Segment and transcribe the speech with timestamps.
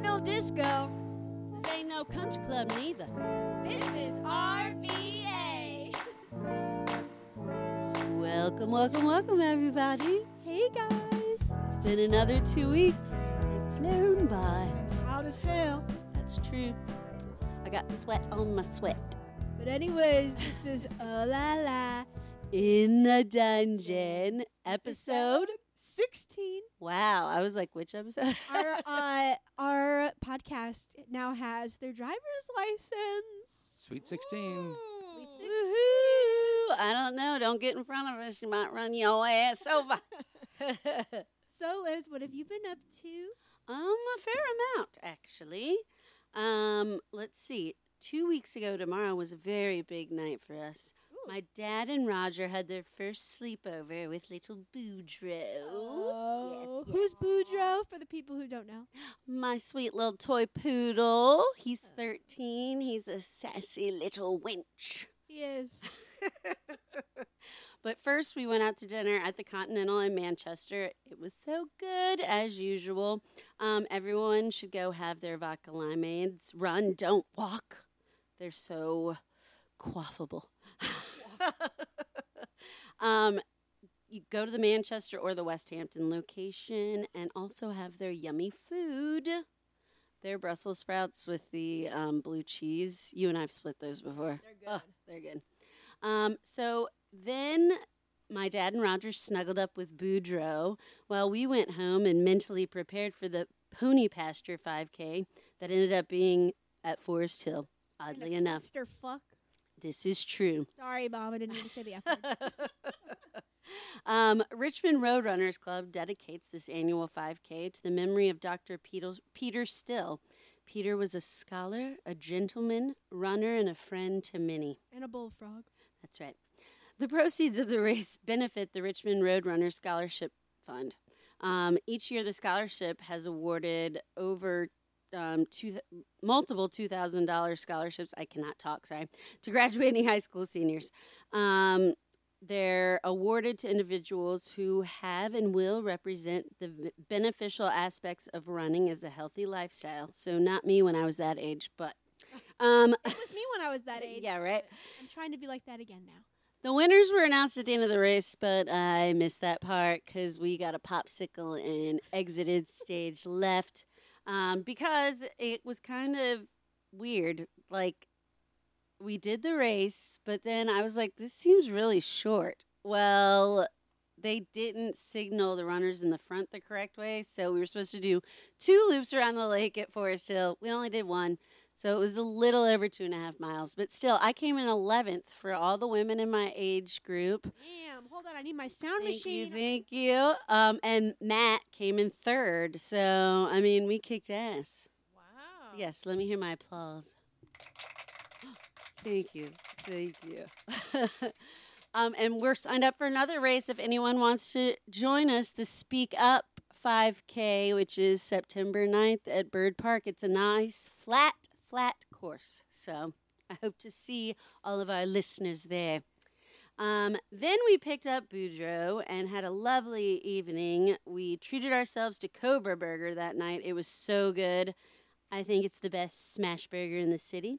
[0.00, 0.90] ain't no disco.
[1.52, 3.06] This ain't no country club neither.
[3.64, 5.94] This is RVA.
[8.18, 10.26] Welcome, welcome, welcome, everybody.
[10.42, 11.38] Hey, guys.
[11.66, 13.10] It's been another two weeks.
[13.42, 14.68] They've flown by.
[15.06, 15.84] Hot as hell.
[16.14, 16.72] That's true.
[17.64, 18.96] I got sweat on my sweat.
[19.58, 22.04] But anyways, this is uh la la
[22.52, 25.48] In the dungeon, episode.
[25.80, 26.60] 16.
[26.78, 28.36] Wow, I was like, which episode?
[28.54, 32.18] our uh, our podcast now has their driver's
[32.56, 33.76] license.
[33.78, 34.74] Sweet 16.
[35.10, 36.78] Sweet Woohoo!
[36.78, 37.38] I don't know.
[37.40, 38.42] Don't get in front of us.
[38.42, 39.98] You might run your ass over.
[41.60, 43.72] So Liz, what have you been up to?
[43.72, 43.76] Um,
[44.16, 44.42] a fair
[44.78, 45.76] amount, actually.
[46.34, 47.74] Um, let's see.
[48.00, 50.94] Two weeks ago tomorrow was a very big night for us.
[51.26, 55.68] My dad and Roger had their first sleepover with little Boudreaux.
[55.70, 58.84] Oh, yes, who's Boudreaux for the people who don't know?
[59.26, 61.44] My sweet little toy poodle.
[61.56, 62.80] He's 13.
[62.80, 65.06] He's a sassy little wench.
[65.28, 65.82] He is.
[67.82, 70.90] But first, we went out to dinner at the Continental in Manchester.
[71.10, 73.22] It was so good, as usual.
[73.58, 76.52] Um, everyone should go have their vodka limeades.
[76.54, 77.86] Run, don't walk.
[78.38, 79.16] They're so
[79.80, 80.49] quaffable.
[83.00, 83.40] um,
[84.08, 89.28] you go to the Manchester or the Westhampton location and also have their yummy food.
[90.22, 93.10] Their Brussels sprouts with the um, blue cheese.
[93.14, 94.40] You and I've split those before.
[94.42, 94.68] They're good.
[94.68, 95.42] Oh, they're good.
[96.02, 97.72] Um, so then
[98.30, 103.14] my dad and Roger snuggled up with Boudreaux while we went home and mentally prepared
[103.14, 105.24] for the pony pasture 5K
[105.60, 106.52] that ended up being
[106.84, 107.68] at Forest Hill.
[107.98, 108.86] Oddly enough, Mr.
[109.80, 110.66] This is true.
[110.76, 111.34] Sorry, Mom.
[111.34, 112.60] I didn't mean to say the F word.
[114.06, 118.78] um, Richmond Roadrunners Club dedicates this annual 5K to the memory of Dr.
[118.78, 120.20] Peter, Peter Still.
[120.66, 124.78] Peter was a scholar, a gentleman, runner, and a friend to many.
[124.94, 125.64] and a bullfrog.
[126.02, 126.36] That's right.
[126.98, 130.32] The proceeds of the race benefit the Richmond Roadrunner Scholarship
[130.66, 130.96] Fund.
[131.40, 134.68] Um, each year, the scholarship has awarded over
[135.14, 135.78] um, two,
[136.22, 138.12] multiple $2,000 scholarships.
[138.16, 139.08] I cannot talk, sorry,
[139.42, 140.90] to graduating high school seniors.
[141.32, 141.94] Um,
[142.42, 149.04] they're awarded to individuals who have and will represent the beneficial aspects of running as
[149.04, 150.08] a healthy lifestyle.
[150.14, 151.94] So, not me when I was that age, but.
[152.60, 154.22] Um, It was me when I was that age.
[154.22, 154.62] yeah, right.
[155.00, 156.20] I'm trying to be like that again now.
[156.62, 160.02] The winners were announced at the end of the race, but I missed that part
[160.04, 163.86] because we got a popsicle and exited stage left
[164.30, 166.42] um, because it was kind of
[166.92, 167.46] weird.
[167.68, 168.06] Like,
[169.00, 172.64] we did the race, but then I was like, this seems really short.
[172.84, 173.66] Well,
[174.22, 177.90] they didn't signal the runners in the front the correct way, so we were supposed
[177.92, 178.20] to do
[178.58, 180.58] two loops around the lake at Forest Hill.
[180.60, 181.38] We only did one.
[181.80, 184.58] So it was a little over two and a half miles, but still, I came
[184.58, 187.44] in 11th for all the women in my age group.
[187.44, 188.04] Damn.
[188.10, 188.36] Hold on.
[188.36, 189.46] I need my sound Thank machine.
[189.46, 190.34] you, thank you.
[190.50, 192.82] Um, and Matt came in third.
[192.82, 194.88] So, I mean, we kicked ass.
[195.14, 195.72] Wow.
[195.74, 197.14] Yes, let me hear my applause.
[199.02, 199.48] Thank you.
[199.86, 200.44] Thank you.
[201.94, 205.64] um, and we're signed up for another race if anyone wants to join us, the
[205.64, 206.44] Speak Up
[206.84, 210.02] 5K, which is September 9th at Byrd Park.
[210.04, 212.64] It's a nice, flat, flat course.
[212.70, 213.14] So
[213.48, 216.02] I hope to see all of our listeners there.
[216.78, 220.96] Um, then we picked up Boudreaux and had a lovely evening.
[221.04, 223.60] We treated ourselves to Cobra Burger that night.
[223.64, 224.74] It was so good.
[225.30, 227.58] I think it's the best smash burger in the city.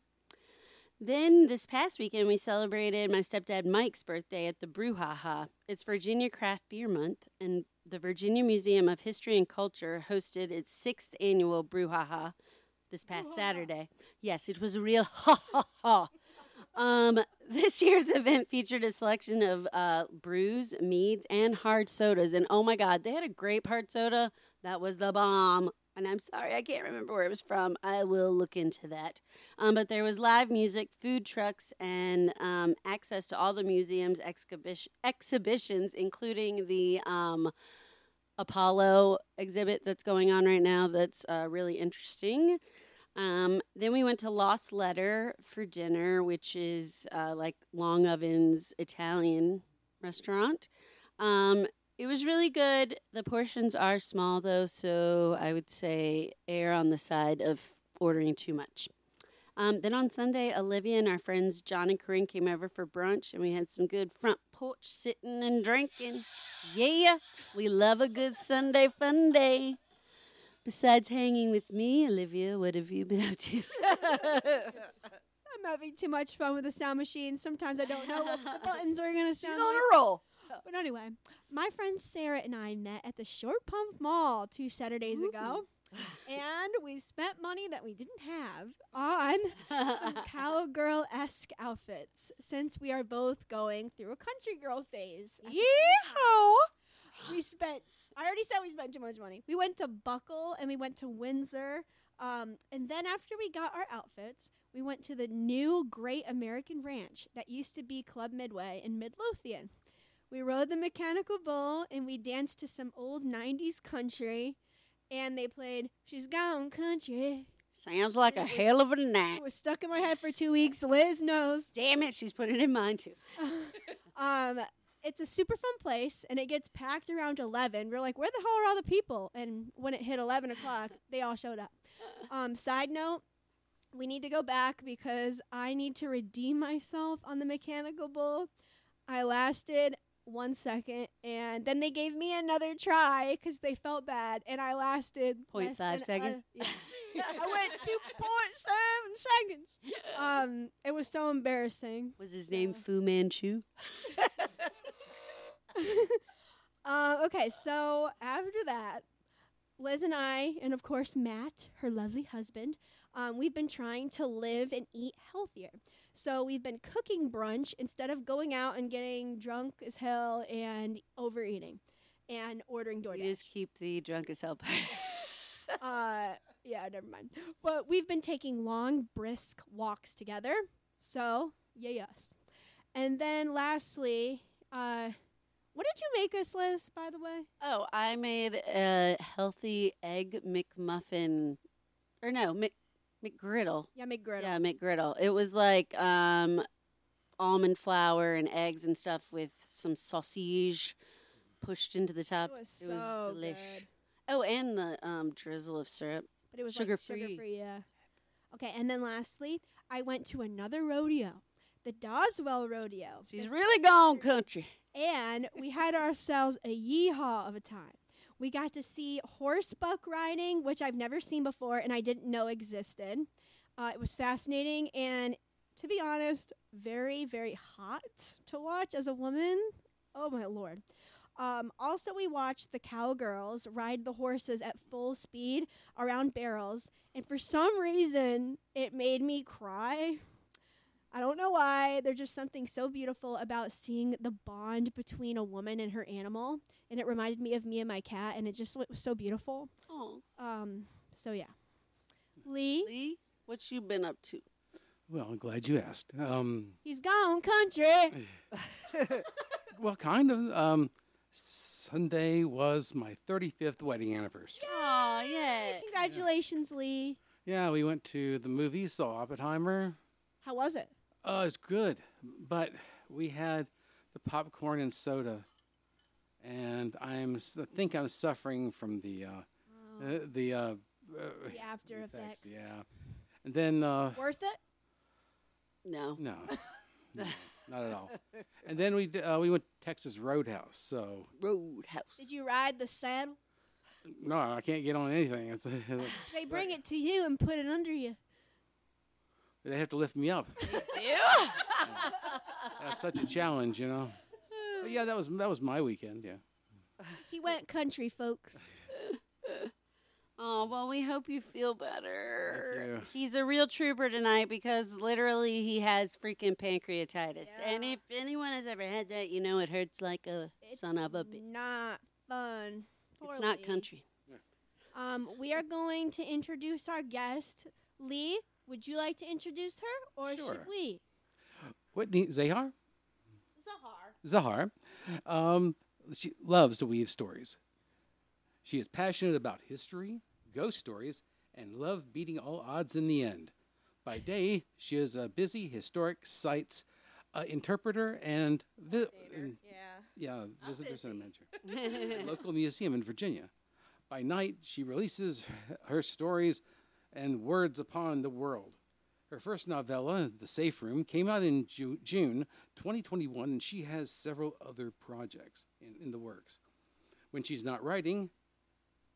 [0.99, 5.47] Then this past weekend, we celebrated my stepdad Mike's birthday at the Brouhaha.
[5.67, 10.71] It's Virginia Craft Beer Month, and the Virginia Museum of History and Culture hosted its
[10.71, 12.33] sixth annual Brouhaha
[12.91, 13.33] this past.
[13.35, 13.89] Saturday.
[14.21, 16.07] Yes, it was a real ha ha ha.
[16.75, 17.19] Um,
[17.49, 22.33] this year's event featured a selection of uh, brews, meads, and hard sodas.
[22.33, 24.31] And oh my God, they had a grape hard soda
[24.63, 25.71] that was the bomb.
[25.97, 27.75] And I'm sorry, I can't remember where it was from.
[27.83, 29.19] I will look into that.
[29.59, 34.21] Um, but there was live music, food trucks, and um, access to all the museum's
[34.21, 37.51] exhibition, exhibitions, including the um,
[38.37, 42.57] Apollo exhibit that's going on right now that's uh, really interesting.
[43.15, 49.61] Um, then we went to Lost Letter for dinner, which is uh, like Longoven's Italian
[50.01, 50.69] restaurant.
[51.19, 51.67] Um,
[51.97, 52.99] it was really good.
[53.13, 57.59] The portions are small though, so I would say err on the side of
[57.99, 58.89] ordering too much.
[59.57, 63.33] Um, then on Sunday, Olivia and our friends John and Corinne came over for brunch,
[63.33, 66.23] and we had some good front porch sitting and drinking.
[66.73, 67.17] Yeah,
[67.55, 69.75] we love a good Sunday fun day.
[70.63, 73.63] Besides hanging with me, Olivia, what have you been up to?
[73.83, 77.35] I'm having too much fun with the sound machine.
[77.37, 79.35] Sometimes I don't know what the buttons are gonna sound.
[79.35, 79.61] She's sound.
[79.61, 79.83] on like.
[79.91, 80.23] a roll.
[80.65, 81.09] But anyway,
[81.51, 85.63] my friend Sarah and I met at the Short Pump Mall two Saturdays ago,
[86.29, 89.37] and we spent money that we didn't have on
[89.69, 95.39] some cowgirl esque outfits since we are both going through a country girl phase.
[95.43, 97.33] at the same time.
[97.35, 97.81] We spent.
[98.17, 99.43] I already said we spent too much money.
[99.47, 101.81] We went to Buckle and we went to Windsor.
[102.19, 106.81] Um, and then after we got our outfits, we went to the new Great American
[106.83, 109.69] Ranch that used to be Club Midway in Midlothian.
[110.31, 114.55] We rode the mechanical bull and we danced to some old 90s country.
[115.09, 117.45] And they played She's Gone Country.
[117.73, 119.37] Sounds like a It was- hell of a night.
[119.37, 120.83] It was stuck in my head for two weeks.
[120.83, 121.65] Liz knows.
[121.73, 123.13] Damn it, she's putting it in mine too.
[124.15, 124.59] um,
[125.03, 127.89] it's a super fun place, and it gets packed around eleven.
[127.89, 129.31] We're like, where the hell are all the people?
[129.33, 131.71] And when it hit eleven o'clock, they all showed up.
[132.29, 133.21] Um, side note,
[133.93, 138.47] we need to go back because I need to redeem myself on the mechanical bull.
[139.07, 139.95] I lasted
[140.25, 144.75] one second, and then they gave me another try because they felt bad, and I
[144.75, 146.43] lasted Point less five seconds?
[146.59, 146.63] uh,
[147.15, 147.23] yeah.
[147.27, 149.79] I went two point seven seconds.
[150.17, 152.13] Um, it was so embarrassing.
[152.19, 153.63] Was his name so- Fu Manchu?
[156.83, 159.01] Uh, okay, so after that,
[159.77, 162.77] Liz and I, and of course Matt, her lovely husband,
[163.13, 165.69] um, we've been trying to live and eat healthier.
[166.13, 170.99] So we've been cooking brunch instead of going out and getting drunk as hell and
[171.17, 171.79] overeating
[172.29, 174.73] and ordering You just keep the drunk as hell part.
[175.81, 177.29] uh, yeah, never mind.
[177.61, 180.53] But we've been taking long, brisk walks together.
[180.99, 182.33] So, yeah, yes.
[182.95, 185.11] And then lastly, uh,
[185.73, 187.41] what did you make us, Liz, by the way?
[187.61, 191.57] oh, I made a healthy egg McMuffin.
[192.23, 192.73] Or no, Mc,
[193.25, 193.85] McGriddle.
[193.95, 194.41] Yeah, McGriddle.
[194.43, 195.15] Yeah, McGriddle.
[195.19, 196.61] It was like um,
[197.39, 200.95] almond flour and eggs and stuff with some sausage
[201.61, 202.49] pushed into the top.
[202.51, 203.43] It was It was delish.
[203.77, 203.87] good.
[204.27, 206.25] Oh, and the um, drizzle of syrup.
[206.51, 207.21] But it was Sugar-free.
[207.21, 207.79] Sugar-free, yeah.
[208.53, 211.41] Okay, and then lastly, I went to another rodeo,
[211.85, 213.23] the Doswell Rodeo.
[213.29, 214.67] She's This- really gone country.
[214.95, 217.97] And we had ourselves a yeehaw of a time.
[218.39, 222.47] We got to see horsebuck riding, which I've never seen before and I didn't know
[222.47, 223.19] existed.
[223.77, 225.37] Uh, it was fascinating and,
[225.77, 229.59] to be honest, very, very hot to watch as a woman.
[230.15, 230.81] Oh my lord.
[231.39, 235.65] Um, also, we watched the cowgirls ride the horses at full speed
[235.97, 240.17] around barrels, and for some reason, it made me cry.
[241.13, 242.01] I don't know why.
[242.01, 246.59] There's just something so beautiful about seeing the bond between a woman and her animal,
[246.89, 249.69] and it reminded me of me and my cat, and it just was so beautiful.
[249.89, 251.45] Oh, Um, so yeah,
[252.45, 254.39] Lee, Lee, what you been up to?
[255.09, 256.13] Well, I'm glad you asked.
[256.17, 258.27] Um, he's gone country.
[259.79, 260.51] well, kind of.
[260.57, 260.89] Um,
[261.33, 264.67] Sunday was my 35th wedding anniversary.
[264.69, 265.79] Oh, yeah.
[265.79, 267.17] Congratulations, Lee.
[267.45, 269.95] Yeah, we went to the movie, saw Oppenheimer.
[270.45, 270.89] How was it?
[271.23, 271.99] Uh, it's good,
[272.47, 272.71] but
[273.09, 273.67] we had
[274.13, 275.45] the popcorn and soda,
[276.43, 279.29] and I'm s- I think I'm suffering from the uh,
[280.03, 280.75] uh, the uh, uh,
[281.51, 282.41] The after effects.
[282.43, 282.81] Yeah,
[283.45, 284.57] and then uh, Worth it?
[285.85, 286.15] No.
[286.19, 286.35] no,
[287.15, 287.23] no,
[287.69, 288.09] not at all.
[288.67, 290.77] And then we d- uh, we went to Texas Roadhouse.
[290.77, 292.17] So Roadhouse.
[292.17, 293.35] Did you ride the saddle?
[294.23, 295.49] no, I can't get on anything.
[295.49, 295.67] It's
[296.33, 298.15] They bring it to you and put it under you.
[299.63, 300.47] They have to lift me up.
[301.01, 301.17] Yeah.
[302.83, 304.11] That's such a challenge, you know.
[304.83, 306.23] But yeah, that was that was my weekend.
[306.23, 306.35] Yeah.
[307.31, 308.59] He went country, folks.
[310.43, 312.83] Oh, well, we hope you feel better.
[312.87, 313.01] you.
[313.13, 317.47] He's a real trooper tonight because literally he has freaking pancreatitis.
[317.63, 321.13] And if anyone has ever had that, you know it hurts like a son of
[321.13, 321.43] a bitch.
[321.43, 322.85] Not fun.
[323.21, 323.63] It's Poor not Lee.
[323.65, 324.03] country.
[324.95, 327.67] Um, we are going to introduce our guest,
[327.99, 328.39] Lee.
[328.71, 330.53] Would you like to introduce her, or Sure.
[330.53, 331.01] should we?
[331.93, 332.71] Whitney Zahar.
[333.67, 334.15] Zahar.
[334.25, 334.71] Zahar.
[335.25, 335.75] Um,
[336.15, 337.57] she loves to weave stories.
[338.63, 340.21] She is passionate about history,
[340.55, 341.21] ghost stories,
[341.53, 343.51] and love beating all odds in the end.
[344.05, 346.85] By day, she is a busy historic sites
[347.33, 349.99] uh, interpreter and vi- and- Yeah.
[350.15, 351.15] yeah, visitor center
[351.65, 352.21] manager.
[352.21, 353.49] a local museum in Virginia.
[354.09, 355.43] By night, she releases
[355.87, 356.61] her stories
[357.13, 358.71] and words upon the world.
[359.29, 364.11] Her first novella, The Safe Room, came out in Ju- June 2021, and she has
[364.11, 366.59] several other projects in, in the works.
[367.31, 368.29] When she's not writing,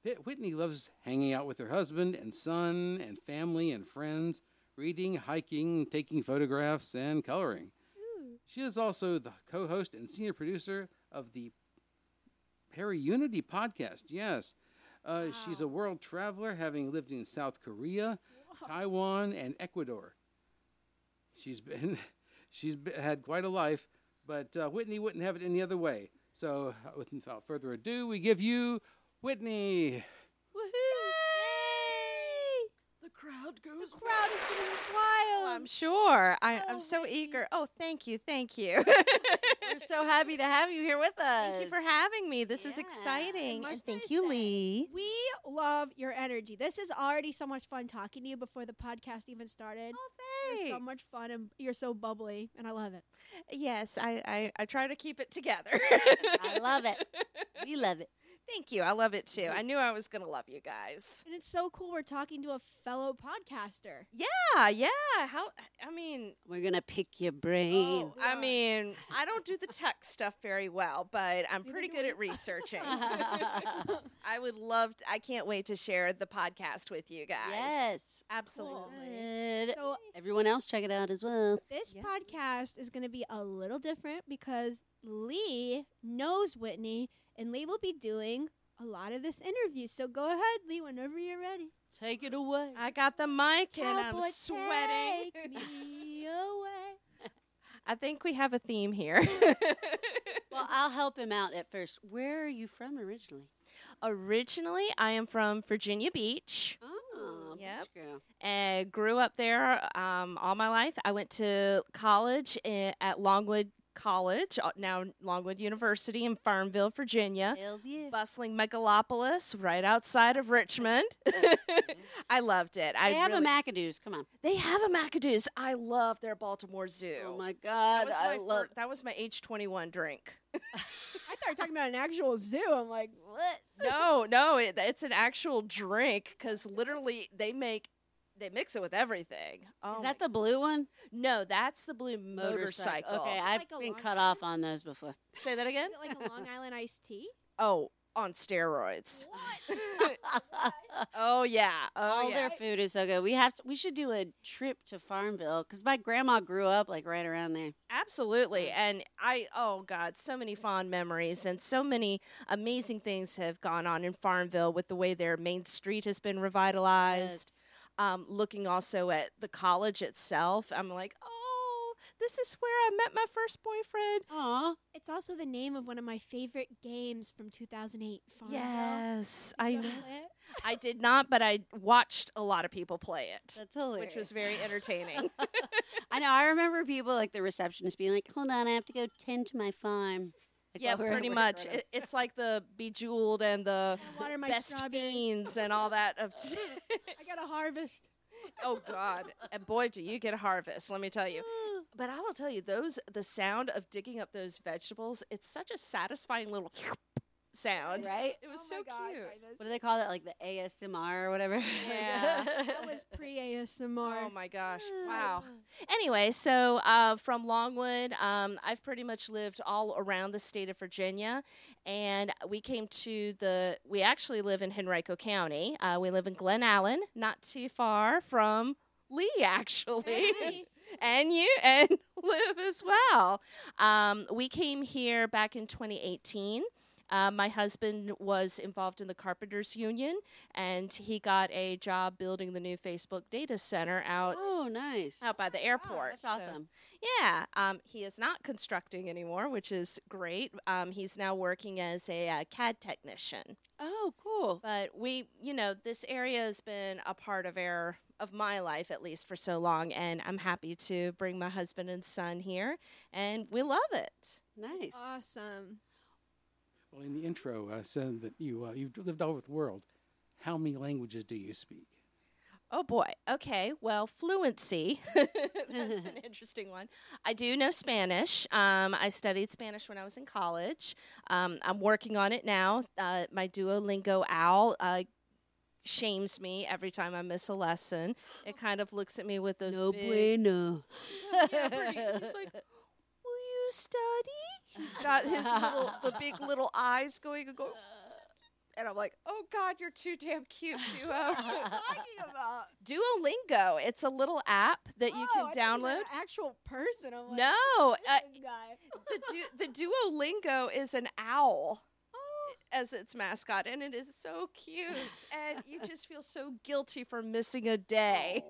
[0.04, 4.42] Whit- Whitney loves hanging out with her husband and son and family and friends,
[4.78, 7.72] reading, hiking, taking photographs, and coloring.
[7.98, 8.36] Hmm.
[8.46, 11.52] She is also the co host and senior producer of the
[12.76, 14.04] Paraunity podcast.
[14.08, 14.54] Yes.
[15.06, 18.18] Uh, She's a world traveler, having lived in South Korea,
[18.68, 20.16] Taiwan, and Ecuador.
[21.38, 21.98] She's been,
[22.50, 23.86] she's been, had quite a life,
[24.26, 26.10] but uh, Whitney wouldn't have it any other way.
[26.34, 28.82] So, uh, without further ado, we give you
[29.22, 30.04] Whitney.
[33.02, 35.48] The crowd goes Crowd is getting wild.
[35.50, 36.38] I'm sure.
[36.42, 37.18] I, Oh, I'm so Whitney.
[37.20, 37.48] eager.
[37.52, 38.18] Oh, thank you.
[38.18, 38.84] Thank you.
[39.76, 41.54] We're so happy to have you here with us.
[41.54, 42.46] thank you for having me.
[42.46, 43.56] This is exciting.
[43.58, 44.88] And must thank say, you, Lee.
[44.94, 45.12] We
[45.46, 46.56] love your energy.
[46.56, 49.94] This is already so much fun talking to you before the podcast even started.
[49.94, 53.04] Oh, You're so much fun and you're so bubbly, and I love it.
[53.52, 55.72] Yes, I, I, I try to keep it together.
[56.42, 57.06] I love it.
[57.66, 58.10] We love it.
[58.48, 58.84] Thank you.
[58.84, 59.50] I love it too.
[59.54, 61.24] I knew I was going to love you guys.
[61.26, 64.06] And it's so cool we're talking to a fellow podcaster.
[64.14, 64.88] Yeah, yeah.
[65.28, 65.48] How,
[65.86, 68.12] I mean, We're gonna pick your oh, brain.
[68.16, 71.88] oh, I mean, I don't do the tech stuff very well, but I'm Neither pretty
[71.88, 72.82] good at researching.
[72.86, 77.38] I would love, to, I can't wait to share the podcast with you guys.
[77.52, 78.00] yes.
[78.30, 78.84] Absolutely.
[79.10, 79.76] Good.
[79.76, 81.60] So Everyone else, check it out as well.
[81.70, 82.06] this Yes.
[82.06, 87.80] podcast is going to be a little different because Lee knows Whitney, and Lee will
[87.82, 88.48] be doing
[88.82, 89.88] a lot of this interview.
[89.88, 91.70] So go ahead, Lee, whenever you're ready.
[92.00, 92.72] Take it away.
[92.78, 95.32] I got the mic and I'm sweating.
[95.34, 97.30] Take me away.
[97.88, 99.26] I think we have a theme here.
[100.52, 102.00] Well, I'll help him out at first.
[102.10, 103.50] Where are you from originally?
[104.02, 107.80] Originally, I am from Virginia Beach Oh, Yep.
[107.94, 108.22] beach girl.
[108.40, 110.94] and grew up there um, all my life.
[111.04, 117.56] I went to college i- at Longwood College, uh, now Longwood University in Farmville, Virginia.
[117.58, 118.10] Yeah.
[118.12, 121.06] Bustling megalopolis right outside of Richmond.
[122.30, 122.96] I loved it.
[122.96, 124.00] I have really- a Macado's.
[124.00, 124.26] Come on.
[124.44, 125.48] They have a Macado's.
[125.58, 127.16] I love their Baltimore Zoo.
[127.28, 128.06] Oh my that God.
[128.06, 128.68] was I love.
[128.76, 130.38] that was my age twenty one drink.
[130.56, 132.62] I thought you were talking about an actual zoo.
[132.72, 133.60] I'm like, what?
[133.90, 137.90] no, no, it, it's an actual drink because literally they make
[138.40, 139.62] they mix it with everything.
[139.84, 140.88] Oh Is that the blue one?
[141.12, 141.44] no?
[141.46, 143.16] That's the blue motorcycle.
[143.16, 144.20] Okay, I've like been cut Island?
[144.20, 145.16] off on those before.
[145.36, 145.90] Say that again.
[145.92, 147.28] Is it like a Long Island iced tea?
[147.58, 149.28] Oh, on steroids.
[149.98, 150.74] What?
[151.14, 151.72] Oh yeah.
[151.96, 152.36] Oh All yeah.
[152.36, 153.22] their food is so good.
[153.22, 156.88] We have to, we should do a trip to Farmville because my grandma grew up
[156.90, 157.72] like right around there.
[157.90, 158.70] Absolutely.
[158.70, 163.86] And I, oh God, so many fond memories and so many amazing things have gone
[163.88, 167.50] on in Farmville with the way their main street has been revitalized.
[167.50, 167.65] Yes.
[167.98, 173.14] Um, looking also at the college itself, I'm like, oh, this is where I met
[173.16, 174.24] my first boyfriend.
[174.32, 174.74] Aw.
[174.94, 178.22] It's also the name of one of my favorite games from 2008.
[178.40, 178.60] Farmville.
[178.60, 179.90] Yes, You I ever know.
[179.90, 180.32] play it?
[180.64, 184.10] I did not, but I watched a lot of people play it, That's hilarious.
[184.14, 185.30] which was very entertaining.
[186.12, 186.30] I know.
[186.30, 189.48] I remember people like the receptionist being like, "Hold on, I have to go tend
[189.48, 190.34] to my farm."
[190.76, 191.66] Like, yeah, pretty we're much.
[191.66, 195.14] It, it's like the Bejeweled and the Water my Best strawberries.
[195.14, 196.20] Fiends and all that.
[196.20, 198.02] Of I got a harvest.
[198.64, 200.92] oh God, and boy, do you get a harvest!
[200.92, 201.44] Let me tell you.
[201.98, 205.72] But I will tell you, those the sound of digging up those vegetables, it's such
[205.72, 206.70] a satisfying little
[207.56, 208.06] sound.
[208.06, 208.34] right?
[208.42, 209.24] It was Oh so gosh, cute.
[209.42, 210.10] Just- What do they call that?
[210.10, 211.58] Like the ASMR or whatever.
[211.58, 212.44] Yeah.
[212.46, 214.24] that was pre ASMR.
[214.26, 214.82] Oh my gosh!
[215.08, 215.44] Wow.
[215.90, 220.78] Anyway, so uh, from Longwood, um, I've pretty much lived all around the state of
[220.78, 221.44] Virginia,
[221.86, 223.78] and we came to the.
[223.88, 225.78] We actually live in Henrico County.
[225.80, 228.76] Uh, we live in Glen Allen, not too far from
[229.10, 230.32] Lee, actually.
[230.42, 230.66] Nice.
[231.02, 231.90] and you and
[232.24, 233.42] live as well.
[233.78, 236.64] Um, we came here back in 2018.
[237.10, 240.20] Uh, my husband was involved in the Carpenters Union,
[240.54, 245.18] and he got a job building the new Facebook data center out oh, nice.
[245.22, 246.18] out by the airport.
[246.22, 246.68] That's So- awesome.
[247.20, 250.54] yeah, um, he is not constructing anymore, which is great.
[250.66, 253.58] Um, he's now working as a uh, CAD technician.
[253.80, 254.60] Oh, cool.
[254.64, 258.92] But we, you know, this area has been a part of our of my life
[258.92, 262.78] at least for so long, and I'm happy to bring my husband and son here,
[263.12, 264.40] and we love it.
[264.58, 264.94] Nice.
[264.96, 265.80] Awesome.
[266.96, 269.82] Well, in the intro, I said that you uh, you've lived all over the world.
[270.40, 271.88] How many languages do you speak?
[272.72, 273.12] Oh boy.
[273.30, 273.74] Okay.
[273.82, 275.02] Well, fluency.
[275.16, 276.88] That's an interesting one.
[277.26, 278.48] I do know Spanish.
[278.52, 280.96] Um, I studied Spanish when I was in college.
[281.30, 282.86] Um, I'm working on it now.
[282.98, 285.04] Uh, my Duolingo owl uh,
[285.84, 288.16] shames me every time I miss a lesson.
[288.46, 290.84] It kind of looks at me with those no big, bueno.
[291.52, 292.54] yeah, pretty, he's like,
[293.66, 297.70] "Will study?" He's got his little, the big little eyes going and go.
[298.78, 301.08] And I'm like, oh God, you're too damn cute, Duo.
[301.34, 302.66] talking about?
[302.84, 303.80] Duolingo.
[303.82, 306.00] It's a little app that you Oh, can meant download.
[306.00, 307.14] An actual person.
[307.14, 308.76] I'm like, No, uh, this guy.
[309.10, 314.50] the du- the Duolingo is an owl Oh, as its mascot, and it is so
[314.54, 314.90] cute.
[315.32, 318.44] and you just feel so guilty for missing a day.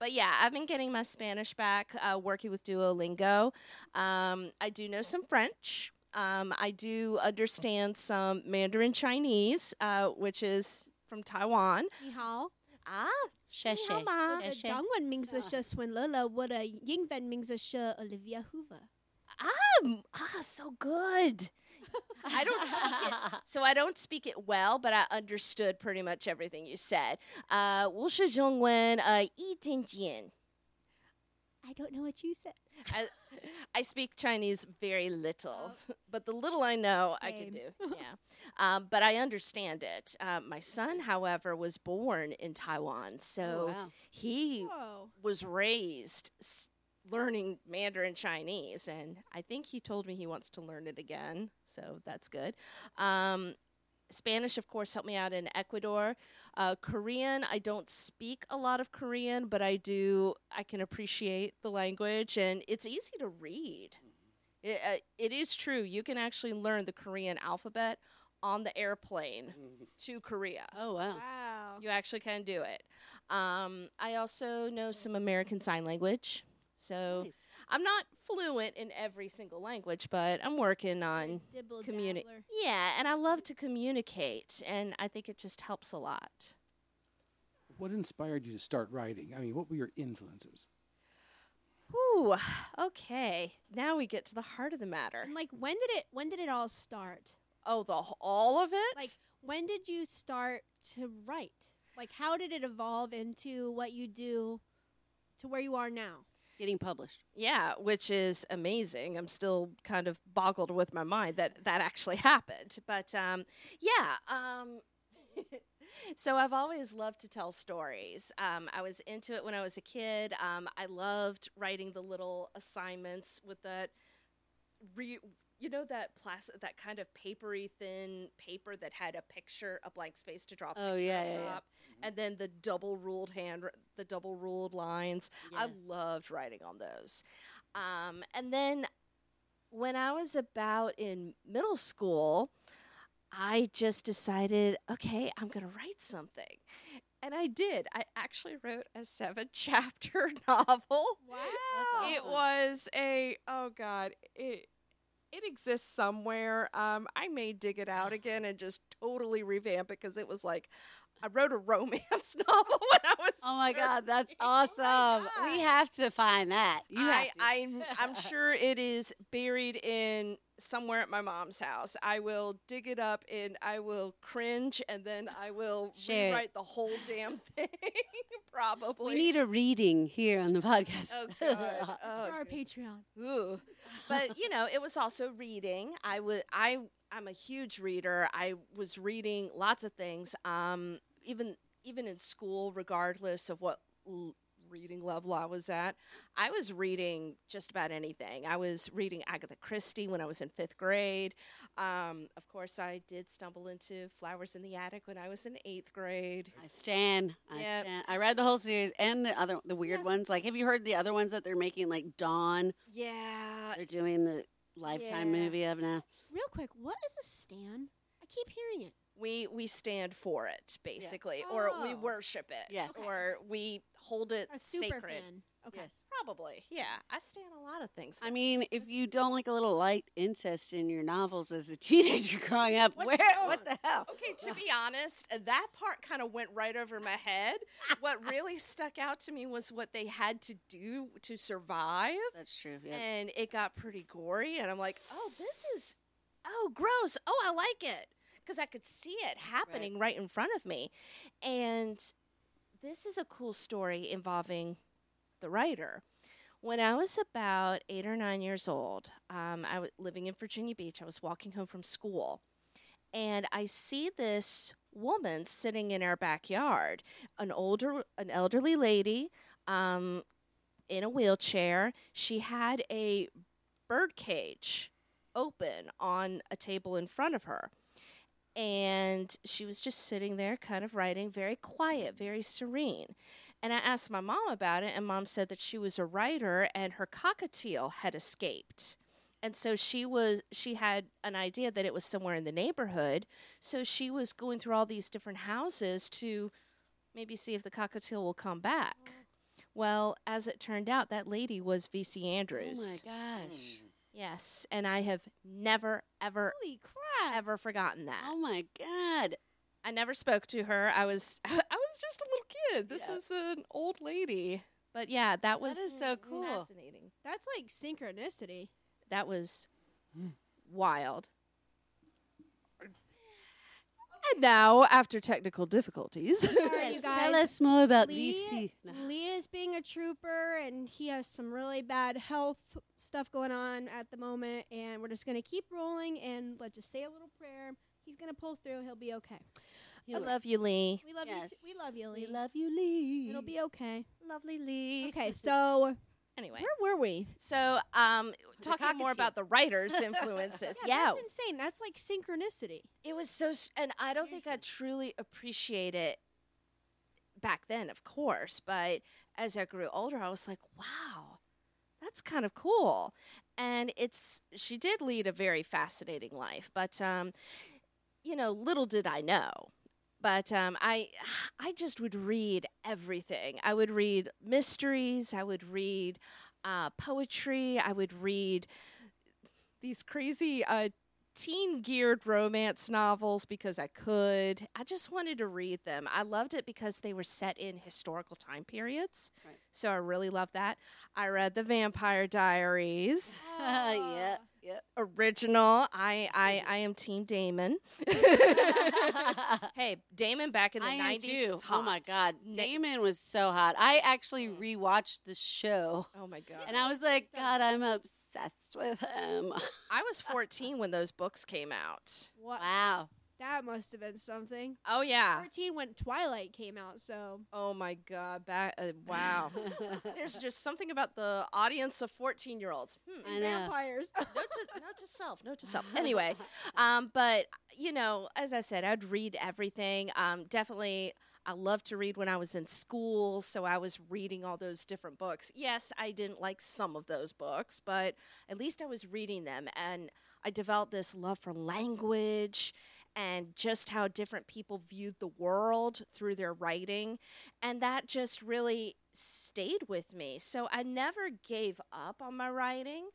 [0.00, 3.52] But yeah, I've been getting my Spanish back uh, working with Duolingo.
[3.94, 5.92] Um, I do know some French.
[6.14, 11.84] Um, I do understand some Mandarin Chinese, uh, which is from Taiwan.
[12.02, 12.50] Ni hao.
[12.86, 13.08] Ah,
[13.48, 14.02] 谢谢。
[14.04, 14.36] Ma.
[14.36, 14.68] 我的谢谢。
[14.68, 18.88] 中文名字是孙乐乐，我的英文名字是 Olivia Hoover。
[19.82, 21.50] um, ah, so good.
[22.24, 23.14] I don't speak it,
[23.44, 27.18] so I don't speak it well, but I understood pretty much everything you said.
[27.50, 30.32] Uh, 我是中文呃一点点。
[31.62, 32.52] I don't know what you said.
[32.94, 33.08] I,
[33.74, 35.72] I speak Chinese very little,
[36.10, 37.54] but the little I know, I can Same.
[37.54, 37.96] do.
[37.96, 38.16] Yeah,
[38.58, 40.14] um, but I understand it.
[40.20, 43.90] Um, my son, however, was born in Taiwan, so Oh, wow.
[44.10, 45.10] he Whoa.
[45.22, 46.68] was raised s-
[47.11, 51.49] learning Mandarin Chinese, and I think he told me he wants to learn it again,
[51.65, 52.55] so that's good.
[52.97, 53.55] Um,
[54.11, 56.15] Spanish, of course, helped me out in Ecuador.
[56.57, 60.33] Uh, Korean, I don't speak a lot of Korean, but I do.
[60.55, 63.91] I can appreciate the language, and it's easy to read.
[64.63, 65.81] It, uh, it is true.
[65.81, 67.99] You can actually learn the Korean alphabet
[68.43, 69.53] on the airplane
[70.05, 70.65] to Korea.
[70.77, 71.15] Oh wow.
[71.15, 71.77] Wow.
[71.81, 72.83] You actually can do it.
[73.33, 76.43] Um, I also know some American Sign Language.
[76.81, 77.45] So Nice.
[77.69, 82.43] I'm not fluent in every single language, but I'm working on Dibble communi- dabbler.
[82.59, 86.55] Yeah, and I love to communicate, and I think it just helps a lot.
[87.77, 89.33] What inspired you to start writing?
[89.37, 90.65] I mean, what were your influences?
[91.93, 92.35] Ooh,
[92.79, 93.53] okay.
[93.73, 95.21] Now we get to the heart of the matter.
[95.21, 96.05] And like, when did it?
[96.11, 97.37] When did it all start?
[97.65, 98.95] Oh, the wh- all of it?
[98.95, 99.11] Like,
[99.41, 100.61] when did you start
[100.95, 101.51] to write?
[101.95, 104.61] Like, how did it evolve into what you do,
[105.41, 106.25] to where you are now?
[106.61, 107.23] Getting published.
[107.33, 109.17] Yeah, which is amazing.
[109.17, 112.77] I'm still kind of boggled with my mind that that actually happened.
[112.85, 113.45] But um,
[113.79, 114.81] yeah, um,
[116.15, 118.31] so I've always loved to tell stories.
[118.37, 120.33] Um, I was into it when I was a kid.
[120.33, 123.89] Um, I loved writing the little assignments with that.
[124.95, 125.17] Re-
[125.61, 129.91] you know that plastic, that kind of papery thin paper that had a picture, a
[129.91, 130.73] blank space to draw.
[130.75, 131.59] Oh, yeah, yeah, yeah.
[132.03, 133.63] and then the double ruled hand,
[133.95, 135.29] the double ruled lines.
[135.55, 137.23] I loved writing on those.
[137.75, 138.85] Um, and then
[139.69, 142.51] when I was about in middle school,
[143.31, 146.57] I just decided, okay, I'm going to write something.
[147.23, 147.87] And I did.
[147.93, 151.05] I actually wrote a seven chapter novel.
[151.29, 152.09] Wow.
[152.09, 152.31] It awesome.
[152.31, 154.67] was a, oh God, it,
[155.31, 156.69] it exists somewhere.
[156.73, 160.43] Um, I may dig it out again and just totally revamp it because it was
[160.43, 160.69] like,
[161.23, 163.39] I wrote a romance novel when I was.
[163.43, 164.37] Oh my God, that's 13.
[164.41, 165.27] Oh awesome.
[165.43, 166.81] we have to find that.
[166.89, 167.29] You I.
[167.39, 171.95] I'm, I'm sure it is buried in somewhere at my mom's house.
[172.01, 176.53] I will dig it up and I will cringe and then I will Share rewrite
[176.53, 177.67] the whole damn thing.
[178.53, 179.13] Probably.
[179.13, 181.11] we need a reading here on the podcast.
[181.15, 181.57] Oh God.
[182.03, 182.99] Oh, For our Patreon.
[183.19, 183.59] Ooh.
[184.09, 185.93] But you know, it was also reading.
[186.03, 186.77] I would I
[187.11, 188.27] I'm a huge reader.
[188.33, 190.35] I was reading lots of things.
[190.45, 194.35] Um even even in school regardless of what l-
[194.71, 195.95] reading level I was at,
[196.37, 198.45] I was reading just about anything.
[198.47, 201.35] I was reading Agatha Christie when I was in 5th grade.
[201.77, 205.57] Um of course I did stumble into Flowers in the Attic when I was in
[205.65, 206.51] 8th grade.
[206.63, 207.35] I stand.
[207.51, 207.83] I Yep.
[207.85, 208.05] stand.
[208.07, 210.05] I read the whole series and the other, the weird Yes.
[210.05, 210.29] ones.
[210.29, 211.89] Like, have you heard the other ones that they're making?
[211.89, 212.73] Like Dawn.
[212.91, 213.73] Yeah.
[213.75, 214.45] They're doing the
[214.77, 215.41] Lifetime Yeah.
[215.41, 216.01] movie of now.
[216.31, 217.89] Real quick, what is a stan?
[218.23, 218.93] I keep hearing it.
[219.19, 221.97] We we stand for it basically or we Oh.
[221.97, 222.89] worship it Yes.
[222.97, 223.05] Okay.
[223.07, 225.41] or we hold it A super sacred fan.
[225.67, 225.77] Okay.
[225.81, 225.89] Yes.
[226.09, 229.51] probably yeah i stand a lot of things I mean, if you don't like a
[229.51, 233.17] little light incest in your novels as a teenager growing up, What- where?
[233.41, 233.47] oh.
[233.47, 234.07] What the hell?
[234.11, 237.55] okay to be honest uh, that part kind of went right over my head
[237.99, 242.55] what really stuck out to me was what they had to do to survive That's
[242.55, 242.79] true.
[242.83, 242.95] Yeah.
[242.95, 245.95] and it got pretty gory and i'm like oh this is
[246.47, 248.07] oh gross oh i like it
[248.43, 250.17] because i could see it happening right.
[250.17, 250.91] in front of me
[251.41, 252.13] and
[252.81, 254.77] this is a cool story involving
[255.41, 256.01] the writer
[256.59, 260.75] when i was about eight or nine years old um, i was living in virginia
[260.75, 262.41] beach i was walking home from school
[263.13, 267.01] and i see this woman sitting in our backyard
[267.39, 269.29] an older an elderly lady
[269.67, 270.23] um,
[270.91, 271.93] in a wheelchair.
[272.11, 273.29] She had a
[273.87, 274.91] bird cage
[275.33, 277.71] open on a table in front of her.
[278.55, 283.15] And she was just sitting there, kind of writing, very quiet, very serene.
[283.63, 286.67] And I asked my mom about it, and mom said that she was a writer
[286.73, 288.97] and her cockatiel had escaped.
[289.43, 293.25] And so she was she had an idea that it was somewhere in the neighborhood.
[293.59, 296.51] So she was going through all these different houses to
[297.15, 299.11] maybe see if the cockatiel will come back.
[299.73, 302.79] Well, as it turned out, that lady was VC Andrews.
[303.05, 303.81] Oh my gosh.
[304.13, 307.35] Yes, and I have never, ever, Holy crap!
[307.37, 308.23] ever forgotten that.
[308.27, 309.35] Oh my god.
[309.83, 310.91] I never spoke to her.
[310.95, 312.89] I was, I was just a little kid.
[312.89, 314.63] This is an old lady.
[314.93, 316.43] But yeah, that was is so cool.
[316.43, 317.11] fascinating.
[317.23, 318.67] That's like synchronicity.
[319.09, 319.67] That was
[320.69, 321.27] wild.
[324.31, 326.51] And now, after technical difficulties, right,
[326.93, 327.19] you guys.
[327.19, 328.71] tell us more about Lee, VC.
[328.85, 328.93] No.
[329.07, 332.59] Lee is being a trooper, and he has some really bad health
[332.97, 334.65] stuff going on at the moment.
[334.71, 337.73] And we're just gonna keep rolling, and let's just say a little prayer.
[338.05, 338.83] He's gonna pull through.
[338.83, 339.39] He'll be okay.
[340.13, 341.01] I love you, Lee.
[341.05, 341.47] We love you.
[341.47, 342.25] T- we love you, Lee.
[342.27, 343.29] We love you, Lee.
[343.29, 344.03] It'll be okay.
[344.27, 345.07] Lovely Lee.
[345.09, 345.95] Okay, so
[346.37, 347.27] Anyway, where were we?
[347.37, 350.77] so um, talking more about the writers' influences.
[350.85, 351.57] yeah, that's insane.
[351.57, 352.81] That's like synchronicity.
[353.03, 356.17] it was so, s- and I don't think I truly appreciate it
[357.39, 358.59] back then, of course.
[358.65, 359.01] But
[359.37, 361.39] as I grew older, I was like, wow,
[362.01, 363.13] that's kind of cool.
[363.57, 367.33] And it's she did lead a very fascinating life, but um,
[368.23, 369.51] you know, little did I know.
[370.21, 371.07] But um, I,
[371.59, 373.59] I just would read everything.
[373.63, 375.33] I would read mysteries.
[375.33, 376.19] I would read
[376.63, 377.79] uh, poetry.
[377.79, 378.67] I would read
[379.81, 380.89] these crazy uh,
[381.35, 384.67] teen geared romance novels because I could.
[384.75, 386.07] I just wanted to read them.
[386.13, 389.31] I loved it because they were set in historical time periods.
[389.45, 389.55] Right.
[389.71, 390.77] So I really loved that.
[391.15, 393.41] I read The Vampire Diaries.
[393.59, 394.37] Ah, yeah.
[394.39, 394.43] Ah.
[394.63, 394.83] Yep.
[394.97, 395.87] Original.
[395.91, 397.77] I I, I am Team Damon.
[399.75, 401.51] hey, Damon back in the nineties too.
[401.51, 401.79] was hot.
[401.79, 403.73] Oh my god, Damon was so hot.
[403.79, 404.61] I actually oh.
[404.61, 406.59] rewatched the show, Oh my god.
[406.67, 408.20] and I was like, God, I'm obsessed
[408.75, 409.53] with him.
[409.91, 412.29] I was fourteen when those books came out.
[412.35, 412.59] What?
[412.59, 413.09] wow.
[413.39, 414.77] That must have been something.
[414.87, 415.39] Oh yeah.
[415.39, 418.45] 14 when Twilight came out, so Oh my god.
[418.45, 418.75] Back.
[418.77, 419.49] Uh, wow.
[420.15, 422.99] There's just something about the audience of 14 year olds.
[423.09, 423.27] Hmm.
[423.27, 423.41] I know.
[423.41, 424.05] vampires.
[424.19, 425.85] note to, note to self, note to self.
[425.97, 426.35] Anyway,
[426.77, 430.11] um, but you know, as I said, I'd read everything.
[430.15, 431.13] Um, definitely,
[431.45, 434.85] I loved to read when I was in school, so I was reading all those
[434.85, 435.51] different books.
[435.55, 438.15] Yes, I didn't like some of those books, but
[438.47, 440.11] at least I was reading them, and
[440.45, 442.73] I developed this love for language.
[443.13, 447.19] And just how different people viewed the world through their writing.
[447.61, 450.39] And that just really stayed with me.
[450.39, 453.09] So I never gave up on my writing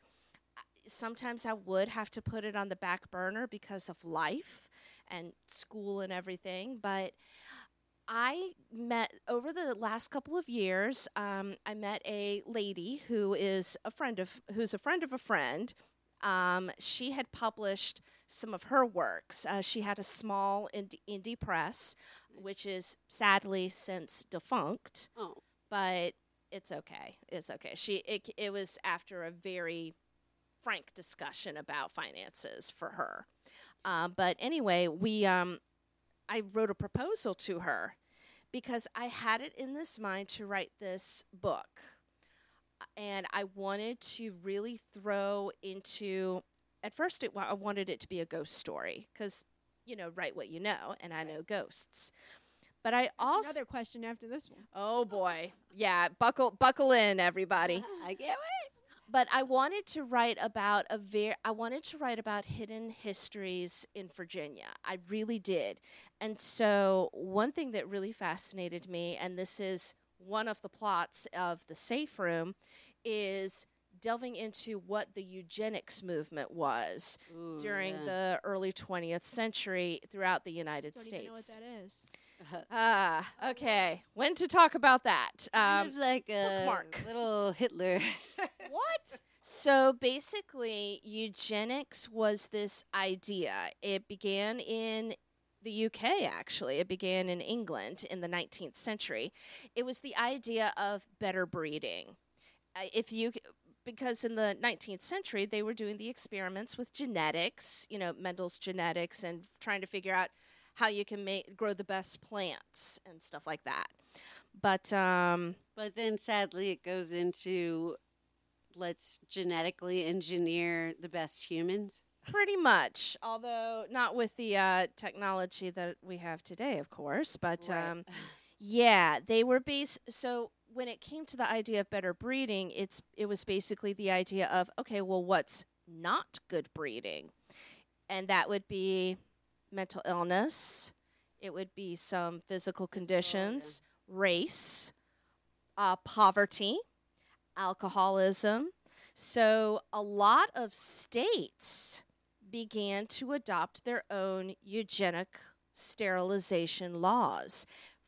[0.85, 4.67] sometimes I would have to put it on the back burner because of life
[5.09, 6.79] and school and everything.
[6.81, 7.11] But
[8.07, 11.07] I met over the last couple of years.
[11.15, 15.17] Um, I met a lady who is a friend of who's a friend of a
[15.17, 15.73] friend.
[16.21, 19.45] Um, she had published some of her works.
[19.45, 21.95] Uh, she had a small indie, indie press,
[22.33, 25.35] which is sadly since defunct Oh,
[25.69, 26.13] but
[26.51, 27.17] it's okay.
[27.27, 27.73] It's okay.
[27.75, 29.93] She it it was after a very
[30.63, 33.27] frank discussion about finances for her.
[33.85, 35.59] Um, but anyway, we um,
[36.29, 37.95] I wrote a proposal to her
[38.51, 41.81] because I had it in this mind to write this book,
[42.95, 46.43] and I wanted to really throw into.
[46.83, 49.43] At first, it, I wanted it to be a ghost story because
[49.87, 52.11] you know, write what you know, and I know ghosts.
[52.83, 54.65] But I also Another question after this one.
[54.75, 55.53] Oh boy.
[55.73, 57.83] Yeah, buckle buckle in everybody.
[58.05, 58.71] I can't wait.
[59.09, 63.85] But I wanted to write about a very I wanted to write about hidden histories
[63.95, 64.67] in Virginia.
[64.83, 65.79] I really did.
[66.19, 71.27] And so one thing that really fascinated me and this is one of the plots
[71.37, 72.55] of the safe room
[73.05, 73.65] is
[74.01, 78.05] delving into what the eugenics movement was Ooh, during yeah.
[78.05, 81.23] the early 20th century throughout the United Don't States.
[81.23, 82.05] even know what that is.
[82.71, 84.03] Ah, okay.
[84.13, 85.47] When to talk about that?
[85.53, 87.03] kind Um, of like a bookmark.
[87.05, 87.99] little Hitler.
[88.69, 89.19] What?
[89.41, 93.69] so basically, eugenics was this idea.
[93.81, 95.15] It began in
[95.63, 96.77] the UK, actually.
[96.79, 99.31] It began in England in the 19th century.
[99.75, 102.17] It was the idea of better breeding.
[102.75, 103.31] Uh, if you
[103.85, 108.57] because in the 19th century they were doing the experiments with genetics, you know, Mendel's
[108.59, 110.27] genetics and trying to figure out
[110.77, 113.87] how you can make grow the best plants and stuff like that.
[114.59, 117.95] But um but then sadly, it goes into
[118.75, 122.01] let's genetically engineer the best humans.
[122.29, 127.37] Pretty much, although not with the uh, technology that we have today, of course.
[127.37, 127.91] But Right.
[127.91, 128.05] um,
[128.59, 129.99] yeah, they were based.
[130.09, 134.11] So when it came to the idea of better breeding, it's it was basically the
[134.11, 137.31] idea of okay, well, what's not good breeding,
[138.09, 139.17] and that would be
[139.71, 140.93] mental illness.
[141.39, 144.91] It would be some physical conditions, race,
[145.77, 146.77] uh, poverty,
[147.55, 148.69] alcoholism.
[149.13, 152.03] So a lot of states
[152.49, 155.39] began to adopt their own eugenic
[155.73, 157.65] sterilization laws.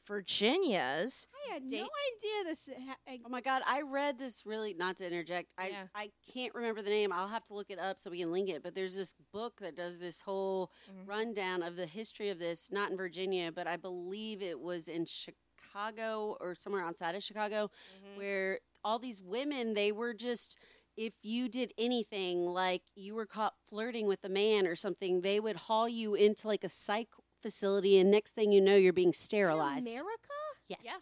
[0.10, 2.70] Virginia's I had Date- no idea this.
[2.88, 5.88] Ha- I- Oh my God, I read this really, not to interject, I, Yeah.
[5.96, 7.12] I can't remember the name.
[7.14, 8.64] I'll have to look it up so we can link it.
[8.64, 11.08] But there's this book that does this whole Mhm.
[11.08, 15.06] rundown of the history of this, not in Virginia, but I believe it was in
[15.06, 17.70] Chicago or somewhere outside of Chicago,
[18.16, 20.58] where all these women, they were just.
[20.98, 25.40] If you did anything like you were caught flirting with a man or something, they
[25.40, 27.08] would haul you into like a psych
[27.42, 29.88] facility, and next thing you know, you're being in sterilized.
[29.88, 30.08] America?
[30.68, 30.80] Yes.
[30.84, 30.98] Yeah.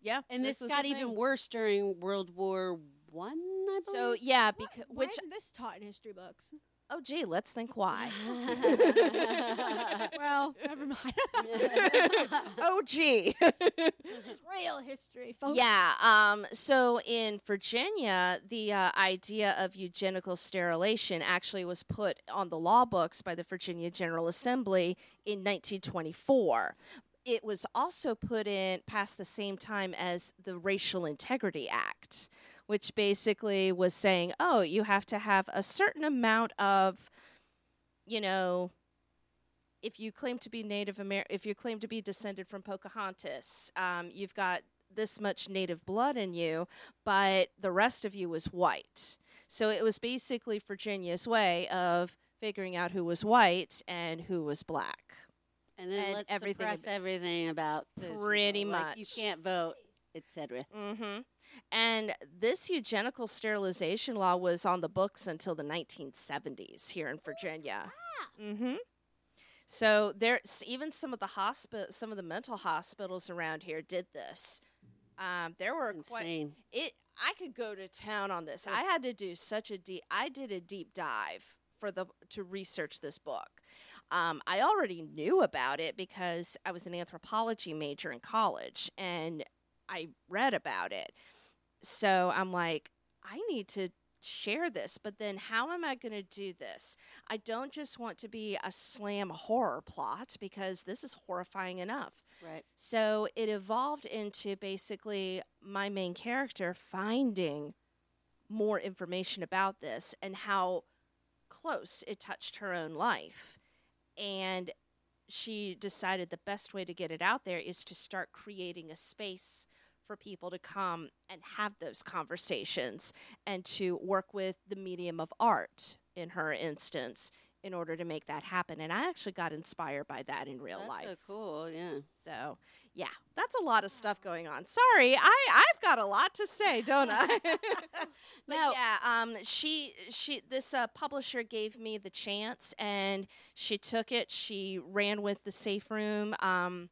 [0.00, 2.78] yeah, And this, was got even worse during World War
[3.10, 3.96] One, I believe.
[4.00, 6.52] So yeah, What- because why which isn't this taught in history books?
[6.90, 8.10] Oh gee, let's think why.
[10.18, 11.14] well, never mind.
[12.58, 13.34] oh gee.
[13.40, 13.92] this
[14.30, 15.56] is real history, folks.
[15.56, 15.92] Yeah.
[16.02, 22.58] Um, so in Virginia, the uh, idea of eugenical sterilization actually was put on the
[22.58, 26.76] law books by the Virginia General Assembly in 1924.
[27.24, 32.28] It was also put in past the same time as the Racial Integrity Act,
[32.70, 37.10] which basically was saying, oh, you have to have a certain amount of,
[38.06, 38.70] you know,
[39.82, 43.72] if you claim to be Native American, if you claim to be descended from Pocahontas,
[43.74, 44.60] um, you've got
[44.94, 46.68] this much Native blood in you,
[47.04, 49.16] but the rest of you was white.
[49.48, 54.62] So it was basically Virginia's way of figuring out who was white and who was
[54.62, 55.16] black.
[55.76, 59.42] and then and let's everything suppress ab- everything about those Pretty people, like you can't
[59.42, 59.74] vote,
[60.14, 60.64] etc.
[60.76, 61.20] Mm-hmm.
[61.72, 67.92] And this eugenical sterilization law was on the books until the 1970s here in Virginia.
[68.42, 68.74] Mm-hmm.
[69.66, 74.06] So there's even some of the hospital, some of the mental hospitals around here did
[74.12, 74.60] this.
[75.16, 76.52] Um, there were quite Insane.
[76.72, 76.92] it.
[77.22, 78.66] I could go to town on this.
[78.66, 80.02] I had to do such a deep.
[80.10, 83.48] I did a deep dive for the to research this book.
[84.10, 89.44] Um, I already knew about it because I was an anthropology major in college and
[89.90, 91.12] I read about it.
[91.82, 92.90] So I'm like,
[93.24, 93.90] I need to
[94.22, 96.96] share this, but then how am I going to do this?
[97.28, 102.12] I don't just want to be a slam horror plot because this is horrifying enough.
[102.42, 102.64] Right.
[102.74, 107.74] So it evolved into basically my main character finding
[108.48, 110.84] more information about this and how
[111.48, 113.58] close it touched her own life.
[114.18, 114.70] And
[115.32, 118.96] she decided the best way to get it out there is to start creating a
[118.96, 119.66] space
[120.06, 123.12] for people to come and have those conversations
[123.46, 127.30] and to work with the medium of art in her instance
[127.62, 128.80] in order to make that happen.
[128.80, 131.04] And I actually got inspired by that in real That's life.
[131.08, 131.70] so cool.
[131.70, 131.98] Yeah.
[132.24, 132.58] So,
[132.94, 134.64] yeah, that's a lot of stuff going on.
[134.66, 137.26] Sorry, I I've got a lot to say, don't I?
[138.48, 144.10] Now- yeah, um, she she this uh, publisher gave me the chance, and she took
[144.10, 144.30] it.
[144.30, 146.34] She ran with the Safe Room.
[146.40, 146.88] Um,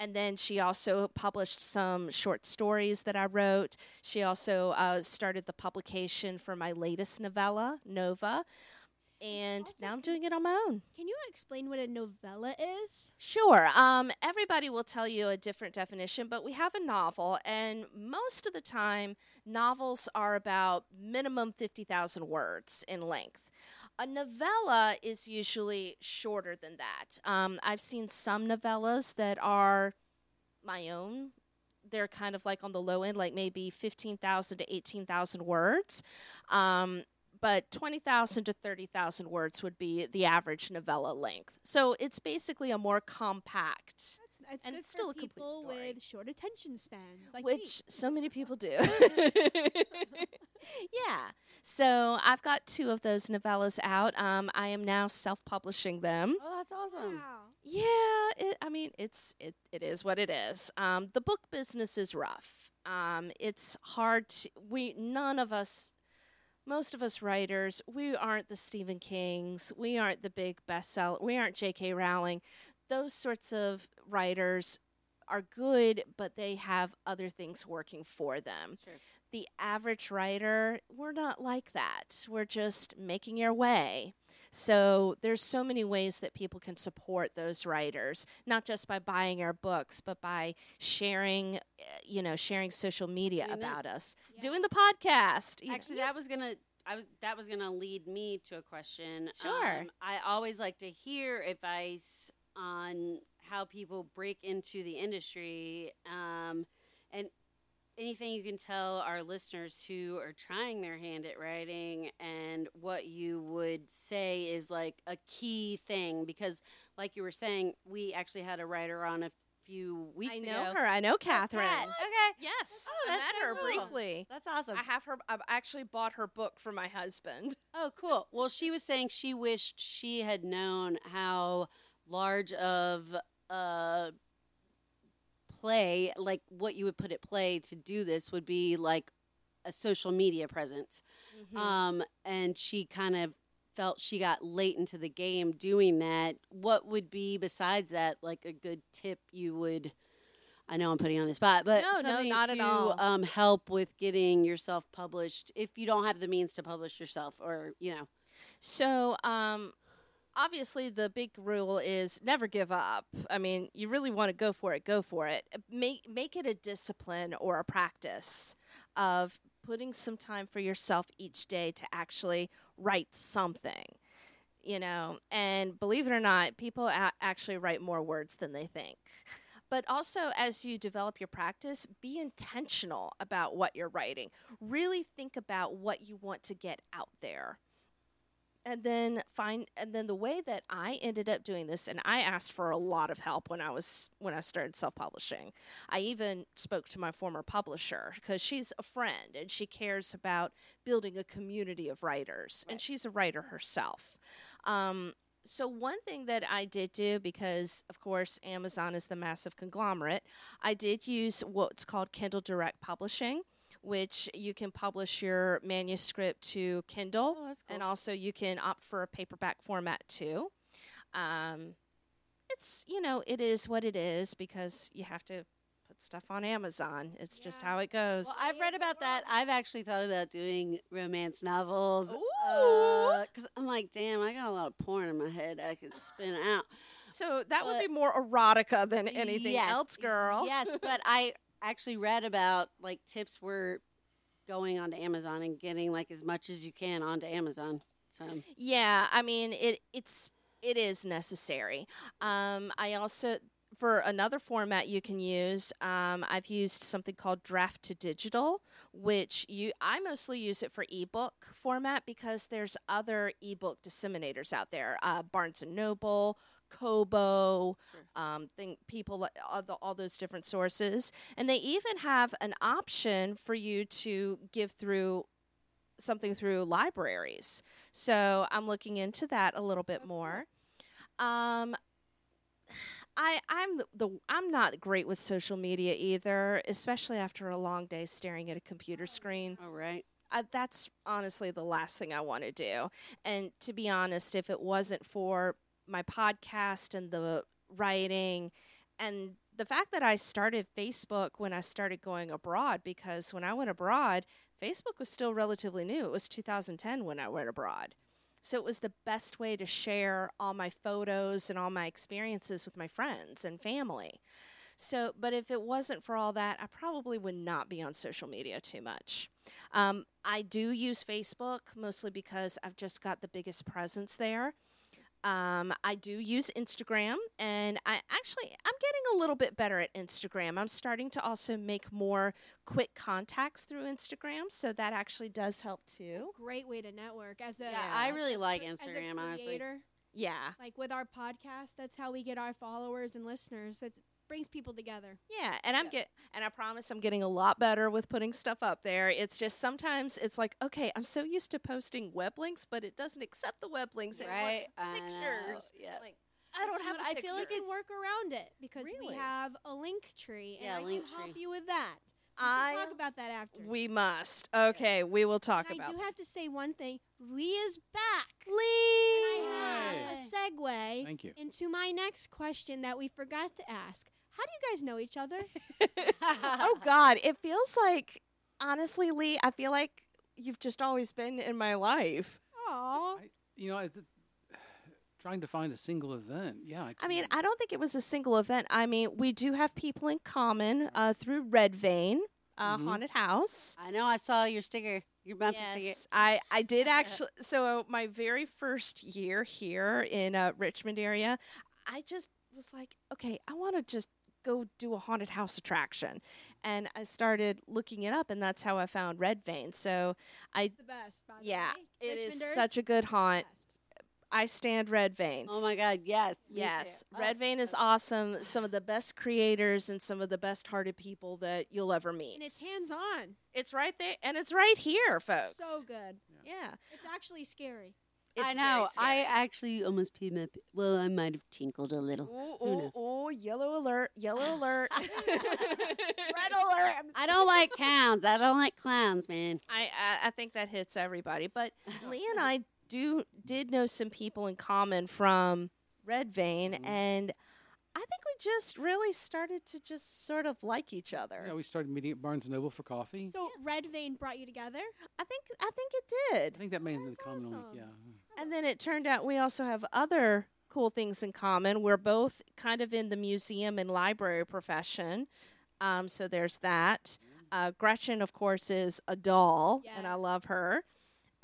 [0.00, 3.76] and then she also published some short stories that I wrote.
[4.02, 8.44] She also uh, started the publication for my latest novella, Nova.
[9.24, 10.82] And Also, now I'm doing it on my own.
[10.96, 13.12] Can you explain what a novella is?
[13.18, 13.68] Sure.
[13.74, 18.46] Um, everybody will tell you a different definition, but we have a novel, and most
[18.46, 23.50] of the time, novels are about minimum 50,000 words in length.
[23.98, 27.18] A novella is usually shorter than that.
[27.24, 29.94] Um, I've seen some novellas that are
[30.62, 31.30] my own.
[31.88, 36.02] They're kind of like on the low end, like maybe 15,000 to 18,000 words.
[36.50, 37.04] Um,
[37.44, 41.58] but 20,000 to 30,000 words would be the average novella length.
[41.62, 44.18] So it's basically a more compact,
[44.50, 47.52] That's And good it's still for a complete people with short attention spans, like me.
[47.52, 48.70] which so many people do.
[50.90, 51.32] yeah.
[51.60, 54.18] So I've got two of those novellas out.
[54.18, 56.36] Um, I am now self-publishing them.
[56.42, 57.16] Oh, that's awesome.
[57.16, 57.40] Wow.
[57.62, 57.82] Yeah,
[58.48, 60.70] it, I mean, it's it, it is what it is.
[60.78, 62.70] Um, the book business is rough.
[62.86, 65.92] Um, it's hard to we none of us,
[66.66, 71.36] most of us writers, we aren't the Stephen Kings, we aren't the big bestseller, we
[71.36, 71.92] aren't J.K.
[71.92, 72.40] Rowling.
[72.88, 74.78] Those sorts of writers
[75.28, 78.78] are good, but they have other things working for them.
[78.84, 78.94] Sure.
[79.32, 82.24] the average writer, we're not like that.
[82.28, 84.14] We're just making your way.
[84.56, 89.42] So there's so many ways that people can support those writers, not just by buying
[89.42, 91.60] our books, but by sharing, uh,
[92.04, 93.68] you know, sharing social media Doing this.
[93.68, 94.40] about us, Yeah.
[94.40, 95.60] doing the podcast.
[95.60, 95.74] you know.
[95.74, 96.54] Actually, that was gonna.
[96.86, 99.30] I was that was gonna lead me to a question.
[99.42, 99.80] Sure.
[99.80, 106.64] Um, I always like to hear advice on how people break into the industry, um,
[107.12, 107.28] and
[107.98, 113.06] anything you can tell our listeners who are trying their hand at writing, and what
[113.06, 116.24] you would say is like a key thing.
[116.24, 116.62] Because,
[116.98, 119.30] like you were saying, we actually had a writer on a
[119.66, 120.50] few weeks ago.
[120.50, 120.64] I ago.
[120.64, 120.86] know her.
[120.86, 121.66] I know Catherine.
[121.66, 121.88] Kat.
[121.88, 122.36] Okay.
[122.38, 123.64] Yes, Oh, I met her cool.
[123.64, 124.26] briefly.
[124.28, 124.76] That's awesome.
[124.76, 125.16] I have her.
[125.28, 127.54] I've actually bought her book for my husband.
[127.76, 128.28] Oh, cool.
[128.30, 131.66] Well, she was saying she wished she had known how
[132.08, 133.16] large of
[133.50, 134.10] a
[135.64, 139.10] play, like what you would put at play to do this, would be like
[139.64, 141.02] a social media presence.
[141.40, 141.56] Mm-hmm.
[141.56, 143.32] Um, and she kind of
[143.74, 146.36] felt she got late into the game doing that.
[146.50, 149.92] What would be besides that, like a good tip you would?
[150.68, 152.98] I know I'm putting you on the spot, but No, no, not at all.
[152.98, 157.34] Um, help with getting yourself published if you don't have the means to publish yourself,
[157.40, 158.06] or you know.
[158.60, 159.72] So, um,
[160.36, 163.06] obviously, the big rule is never give up.
[163.30, 165.44] I mean, you really want to go for it, go for it.
[165.70, 168.56] Make make it a discipline or a practice
[168.96, 173.96] of putting some time for yourself each day to actually write something.
[174.62, 178.66] You know, and believe it or not, people a- actually write more words than they
[178.66, 178.96] think.
[179.70, 184.30] But also, as you develop your practice, be intentional about what you're writing.
[184.60, 187.58] Really think about what you want to get out there
[188.66, 192.20] and then find and then the way that I ended up doing this and I
[192.20, 195.52] asked for a lot of help when I was when I started self-publishing.
[195.88, 200.52] I even spoke to my former publisher because she's a friend and she cares about
[200.84, 204.16] building a community of writers and she's a writer herself.
[204.64, 205.12] Um,
[205.46, 210.22] so one thing that I did do because of course Amazon is the massive conglomerate,
[210.62, 213.42] I did use what's called Kindle Direct Publishing
[213.84, 218.82] which you can publish your manuscript to Kindle Oh, that's and also you can opt
[218.84, 220.50] for a paperback format too.
[221.12, 221.74] Um,
[222.50, 225.44] it's you know it is what it is because you have to
[225.88, 227.12] put stuff on Amazon.
[227.20, 228.26] It's just how it goes.
[228.26, 229.22] Well, I've read about that.
[229.30, 232.08] I've actually thought about doing romance novels.
[232.46, 235.94] Because I'm like, damn, I got a lot of porn in my head I could
[235.94, 236.64] spin out.
[237.10, 240.46] so that would be more erotica than anything Yes, else, girl.
[240.46, 241.32] Yes, but I
[241.64, 243.80] actually read about like tips were
[244.48, 247.80] going onto Amazon and getting like as much as you can onto Amazon.
[248.08, 248.24] So
[248.56, 249.80] Yeah, I mean it.
[249.92, 250.30] It's
[250.62, 251.86] it is necessary.
[252.20, 253.36] Um, I also
[253.78, 255.72] for another format you can use.
[255.80, 258.60] Um, I've used something called Draft to Digital,
[258.92, 264.70] which you I mostly use it for ebook format because there's other ebook disseminators out
[264.70, 264.96] there.
[265.02, 266.38] Uh, Barnes and Noble.
[266.78, 267.76] Kobo,
[268.16, 273.36] um, think people all, the, all those different sources, and they even have an option
[273.36, 275.24] for you to give through
[275.98, 277.62] something through libraries.
[277.92, 280.46] So I'm looking into that a little bit more.
[281.18, 281.76] Um,
[283.16, 287.86] I I'm the, the I'm not great with social media either, especially after a long
[287.86, 289.56] day staring at a computer screen.
[289.64, 290.04] all right.
[290.32, 292.88] I, that's honestly the last thing I want to do.
[293.24, 295.54] And to be honest, if it wasn't for
[295.86, 298.50] my podcast and the writing
[298.98, 303.54] and the fact that I started Facebook when I started going abroad, because when I
[303.54, 304.24] went abroad,
[304.62, 306.06] Facebook was still relatively new.
[306.06, 307.94] It was 2010 when I went abroad.
[308.40, 312.64] So it was the best way to share all my photos and all my experiences
[312.64, 314.20] with my friends and family.
[314.76, 318.28] So, but if it wasn't for all that, I probably would not be on social
[318.28, 319.30] media too much.
[319.72, 324.54] Um, I do use Facebook mostly because I've just got the biggest presence there.
[325.24, 329.92] Um, I do use Instagram, and I actually I'm getting a little bit better at
[329.94, 330.58] Instagram.
[330.58, 332.34] I'm starting to also make more
[332.66, 336.30] quick contacts through Instagram, so that actually does help too.
[336.38, 339.60] Great way to network as a Yeah, I really like cre- as a Instagram, honestly.
[340.16, 343.82] Yeah, Like with our podcast, that's how we get our followers and listeners.
[343.82, 343.94] It
[344.28, 345.18] brings people together.
[345.30, 345.90] yeah, and I'm Yeah.
[345.90, 349.10] get and I promise I'm getting a lot better with putting stuff up there.
[349.10, 352.96] It's just sometimes it's like okay, I'm so used to posting web links, but it
[352.96, 354.20] doesn't accept the web links.
[354.20, 355.72] It Right, I wants pictures.
[355.78, 355.98] yeah.
[356.00, 356.16] Like
[356.56, 356.96] I don't have.
[357.00, 357.54] I feel like picture.
[357.54, 359.08] we can work around it because Really?
[359.08, 361.42] we have a link tree, and Yeah, I link can help tree.
[361.42, 361.96] you with that.
[362.36, 363.60] We I can talk about that after.
[363.66, 364.48] We must.
[364.54, 365.72] Okay, we will talk about.
[365.72, 365.96] and I about.
[365.96, 368.26] do have to say one thing: Leah's back.
[368.46, 369.44] Lee.
[369.44, 371.32] And I have a segue Thank you.
[371.36, 374.08] into my next question that we forgot to ask.
[374.32, 375.38] How do you guys know each other?
[376.32, 378.20] oh God, it feels like
[378.60, 380.02] honestly, Lee, I feel like
[380.36, 382.40] you've just always been in my life.
[382.68, 383.16] Aw.
[383.18, 384.04] I, you know, I, th-
[385.24, 386.58] trying to find a single event.
[386.66, 386.86] Yeah.
[387.00, 388.66] I mean, I don't think it was a single event.
[388.68, 392.20] I mean, we do have people in common uh, through Red Vein,
[392.58, 392.84] uh, Mhm.
[392.84, 393.74] Haunted House.
[393.80, 394.04] I know.
[394.04, 395.82] I saw your sticker, your bumper sticker.
[395.86, 397.30] Yes, I, I did actually.
[397.40, 401.38] So my very first year here in uh, Richmond area,
[401.86, 404.10] I just was like, okay, I want to just
[404.44, 406.20] go do a haunted house attraction,
[406.62, 409.72] and I started looking it up, and that's how I found Red Vein.
[409.72, 410.16] So
[410.52, 411.26] I, It's the best.
[411.26, 412.08] By the yeah, way.
[412.10, 413.46] it is Richmonders, such a good haunt.
[413.50, 413.63] best.
[414.34, 415.46] I stand Red Vein.
[415.48, 416.00] Oh my God!
[416.04, 416.34] Yes.
[416.50, 416.60] me too.
[416.60, 418.42] Yes, Oh, Red Vein is awesome.
[418.42, 422.12] Some of the best creators and some of the best hearted people that you'll ever
[422.12, 422.34] meet.
[422.34, 423.36] And it's hands on.
[423.54, 425.56] It's right there, and it's right here, folks.
[425.56, 426.16] So good.
[426.44, 427.94] yeah, It's actually scary.
[428.34, 428.88] it's I know.
[428.98, 430.46] I actually almost peed my.
[430.52, 432.28] p- Well, I might have tinkled a little.
[432.28, 432.96] Oh, Who ooh, knows?
[432.96, 434.90] ooh, yellow alert, yellow alert.
[435.28, 436.94] Red alert.
[436.98, 438.24] I'm I don't like clowns.
[438.24, 439.60] I don't like clowns, man.
[439.68, 441.46] I, I I think that hits everybody.
[441.46, 441.72] But
[442.08, 442.60] Lee and I
[442.94, 445.70] do did know some people in common from
[446.06, 446.86] Red Vein, Mhm.
[446.86, 447.34] and
[447.96, 451.44] I think we just really started to just sort of like each other.
[451.46, 453.28] yeah, we started meeting at Barnes and Noble for coffee.
[453.28, 454.82] So Red Vein brought you together.
[455.18, 456.54] I think I think it did.
[456.56, 457.64] I think that made have the That's common link.
[457.76, 458.42] Yeah.
[458.42, 461.82] And then it turned out we also have other cool things in common.
[461.82, 465.28] We're both kind of in the museum and library profession.
[465.80, 467.18] Um, so there's that.
[467.52, 470.82] Uh, Gretchen, of course, is a doll, and I love her.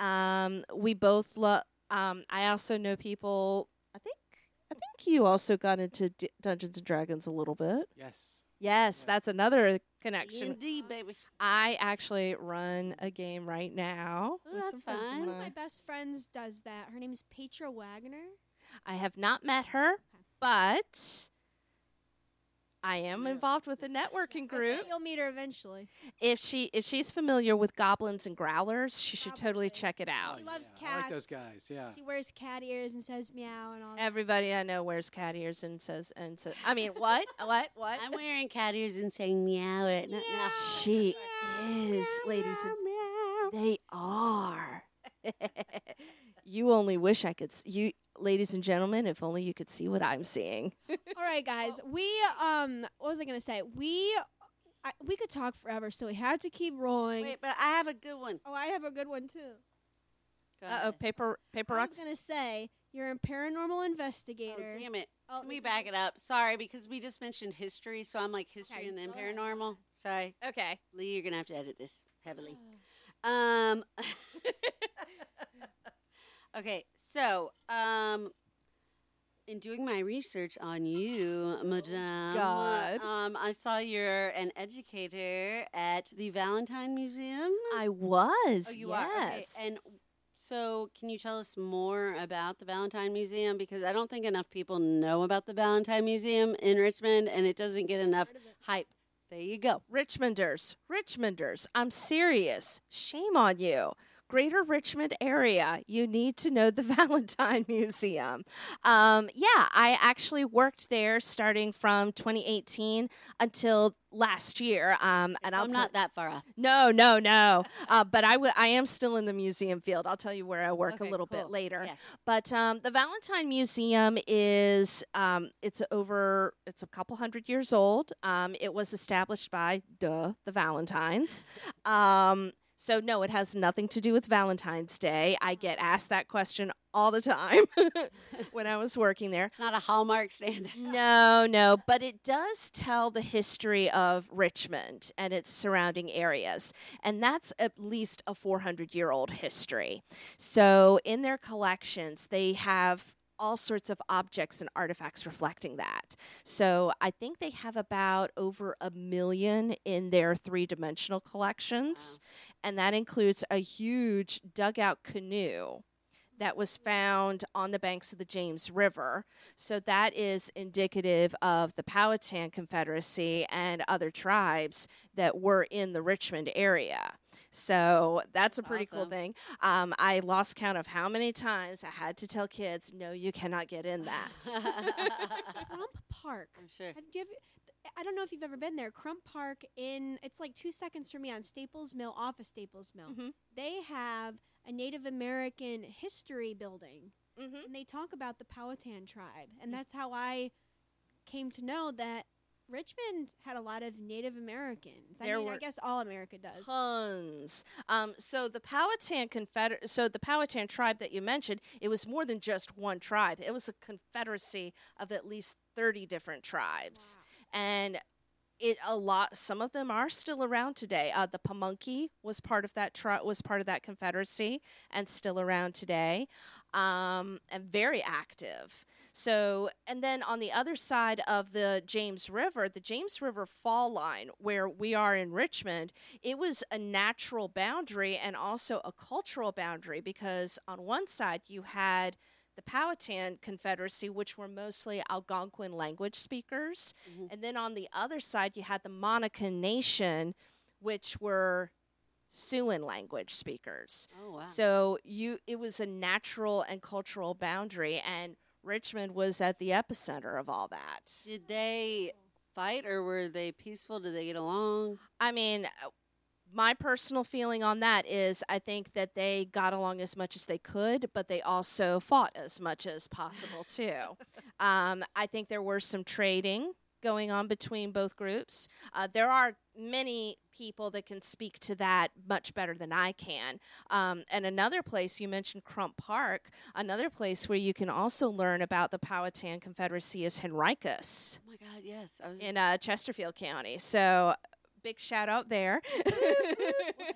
[0.00, 1.62] Um, we both love.
[1.90, 3.68] Um, I also know people.
[3.94, 4.16] I think.
[4.72, 7.88] I think you also got into D- Dungeons and Dragons a little bit.
[7.96, 8.42] Yes.
[8.60, 9.04] Yes, Yes.
[9.04, 10.52] that's another connection.
[10.52, 11.14] D&D, baby.
[11.40, 14.38] I actually run a game right now.
[14.48, 15.20] Ooh, that's some friends of fun.
[15.20, 16.90] One of my best friends does that.
[16.92, 18.22] Her name is Petra Wagner.
[18.86, 19.94] I have not met her,
[20.40, 21.29] but
[22.82, 23.32] I am Yeah.
[23.32, 24.82] involved with a networking group.
[24.88, 25.88] You'll meet her eventually.
[26.20, 30.38] If she if she's familiar with goblins and growlers, she should totally check it out.
[30.38, 31.68] She loves yeah, I like those guys.
[31.70, 31.92] Yeah.
[31.94, 34.02] She wears cat ears and says meow and all that.
[34.02, 37.98] Everybody I know wears cat ears and says and says I mean what what what?
[38.02, 40.16] I'm wearing cat ears and saying meow right now.
[40.18, 40.50] Meow.
[40.80, 41.14] She
[41.62, 43.50] Meow, is, ladies and meow.
[43.52, 44.84] They are.
[46.44, 47.50] you only wish I could.
[47.50, 50.72] S- you, ladies and gentlemen, if only you could see what I'm seeing.
[50.90, 51.80] All right, guys.
[51.84, 52.06] We
[52.42, 53.62] um, what was I gonna say?
[53.74, 54.14] We
[54.84, 57.24] I, we could talk forever, so we had to keep rolling.
[57.24, 58.40] Wait, but I have a good one.
[58.46, 59.38] Oh, I have a good one too.
[60.62, 60.98] Uh oh, ahead.
[60.98, 61.96] paper paper I rocks.
[61.96, 64.76] was gonna say you're a paranormal Oh, investigator.
[64.78, 65.08] damn it.
[65.30, 66.18] Oh, Let me back it up.
[66.18, 69.36] Sorry, because we just mentioned history, so I'm like history Okay, and then go ahead.
[69.36, 69.76] paranormal.
[69.92, 70.34] Sorry.
[70.46, 70.78] Okay.
[70.92, 72.58] Lee, you're going to have to edit this heavily.
[73.22, 73.84] Um,
[76.60, 78.30] okay, so um,
[79.46, 83.00] in doing my research on you, Madame, God.
[83.02, 87.50] um, I saw you're an educator at the Valentine Museum.
[87.76, 88.66] I was.
[88.68, 88.98] Oh, you yes.
[88.98, 89.26] are.
[89.26, 89.44] Okay.
[89.66, 89.78] And
[90.36, 93.58] so, can you tell us more about the Valentine Museum?
[93.58, 97.56] Because I don't think enough people know about the Valentine Museum in Richmond, and it
[97.56, 98.56] doesn't get enough Heard of it.
[98.60, 98.86] hype.
[99.30, 99.82] There you go.
[99.92, 102.80] Richmonders, Richmonders, I'm serious.
[102.88, 103.92] Shame on you.
[104.30, 108.44] Greater Richmond area, you need to know the Valentine Museum.
[108.84, 113.10] Um, yeah, I actually worked there starting from 2018
[113.40, 114.96] until last year.
[115.00, 116.44] Um, and I'm tell- not that far off.
[116.56, 117.64] No, no, no.
[117.88, 120.06] uh, but I w- I am still in the museum field.
[120.06, 121.82] I'll tell you where I work Okay, a little bit later.
[121.86, 121.94] Yeah.
[122.24, 128.12] But um, the Valentine Museum is um, it's over it's a couple hundred years old.
[128.22, 131.44] Um, it was established by duh the Valentines.
[132.80, 135.36] So no, it has nothing to do with Valentine's Day.
[135.42, 137.64] I get asked that question all the time
[138.52, 139.44] when I was working there.
[139.44, 140.70] It's not a Hallmark stand.
[140.78, 146.72] No, no, but it does tell the history of Richmond and its surrounding areas.
[147.04, 150.00] And that's at least a 400 year old history.
[150.38, 156.14] So in their collections, they have all sorts of objects and artifacts reflecting that.
[156.44, 162.20] So I think they have about over a million in their three dimensional collections.
[162.62, 165.80] And that includes a huge dugout canoe
[166.40, 169.26] that was found on the banks of the James River.
[169.54, 176.00] So that is indicative of the Powhatan Confederacy and other tribes that were in the
[176.00, 177.12] Richmond area.
[177.50, 179.34] So that's a pretty cool thing.
[179.60, 183.32] Um, I lost count of how many times I had to tell kids, no, you
[183.32, 184.30] cannot get in that.
[185.68, 186.48] Crump Park.
[186.58, 186.86] I'm sure.
[186.88, 187.30] Have you ever,
[187.96, 188.90] I don't know if you've ever been there.
[188.90, 192.92] Crump Park in it's like two seconds from me on Staples Mill, off of Staples
[192.94, 193.14] Mill.
[193.14, 193.32] Mhm.
[193.54, 197.56] They have a Native American history building, mm-hmm.
[197.56, 200.50] and they talk about the Powhatan tribe, and that's how I
[201.26, 202.26] came to know that
[202.68, 205.16] Richmond had a lot of Native Americans.
[205.20, 206.66] I There mean, I guess all America does.
[206.66, 207.64] Tons.
[207.88, 212.24] Um, so the Powhatan Confeder- so the Powhatan tribe that you mentioned, it was more
[212.24, 213.40] than just one tribe.
[213.44, 217.18] It was a confederacy of at least thirty different tribes,
[217.52, 217.98] and
[218.60, 219.36] it a lot.
[219.36, 221.12] Some of them are still around today.
[221.14, 225.74] Uh, the Pamunkey was part of that was part of that confederacy and still around
[225.74, 226.28] today,
[226.74, 228.84] um, and very active.
[229.12, 233.92] So, and then on the other side of the James River, the James River fall
[233.92, 235.92] line, where we are in Richmond,
[236.22, 241.62] it was a natural boundary and also a cultural boundary because on one side you
[241.62, 242.16] had
[242.60, 246.94] the Powhatan Confederacy, which were mostly Algonquin language speakers.
[247.10, 247.26] Mm-hmm.
[247.30, 250.34] And then on the other side, you had the Monacan Nation,
[250.80, 251.70] which were
[252.30, 254.08] Siouan language speakers.
[254.22, 254.44] Oh wow.
[254.44, 260.38] So you it was a natural and cultural boundary and Richmond was at the epicenter
[260.38, 261.10] of all that.
[261.24, 262.12] Did they
[262.54, 264.00] fight or were they peaceful?
[264.00, 264.98] Did they get along?
[265.18, 265.66] I mean,
[266.52, 270.46] my personal feeling on that is I think that they got along as much as
[270.46, 273.94] they could, but they also fought as much as possible too.
[274.58, 276.72] um, I think there were some trading
[277.02, 278.68] going on between both groups.
[278.92, 283.58] Uh, there are many people that can speak to that much better than I can.
[283.90, 288.62] Um, and another place you mentioned Crump Park, another place where you can also learn
[288.62, 292.20] about the Powhatan Confederacy is Henricus Oh my God, yes.
[292.24, 293.78] I was in uh, Chesterfield County.
[293.78, 294.34] So
[294.82, 295.80] big shout out there.
[295.94, 296.14] We'll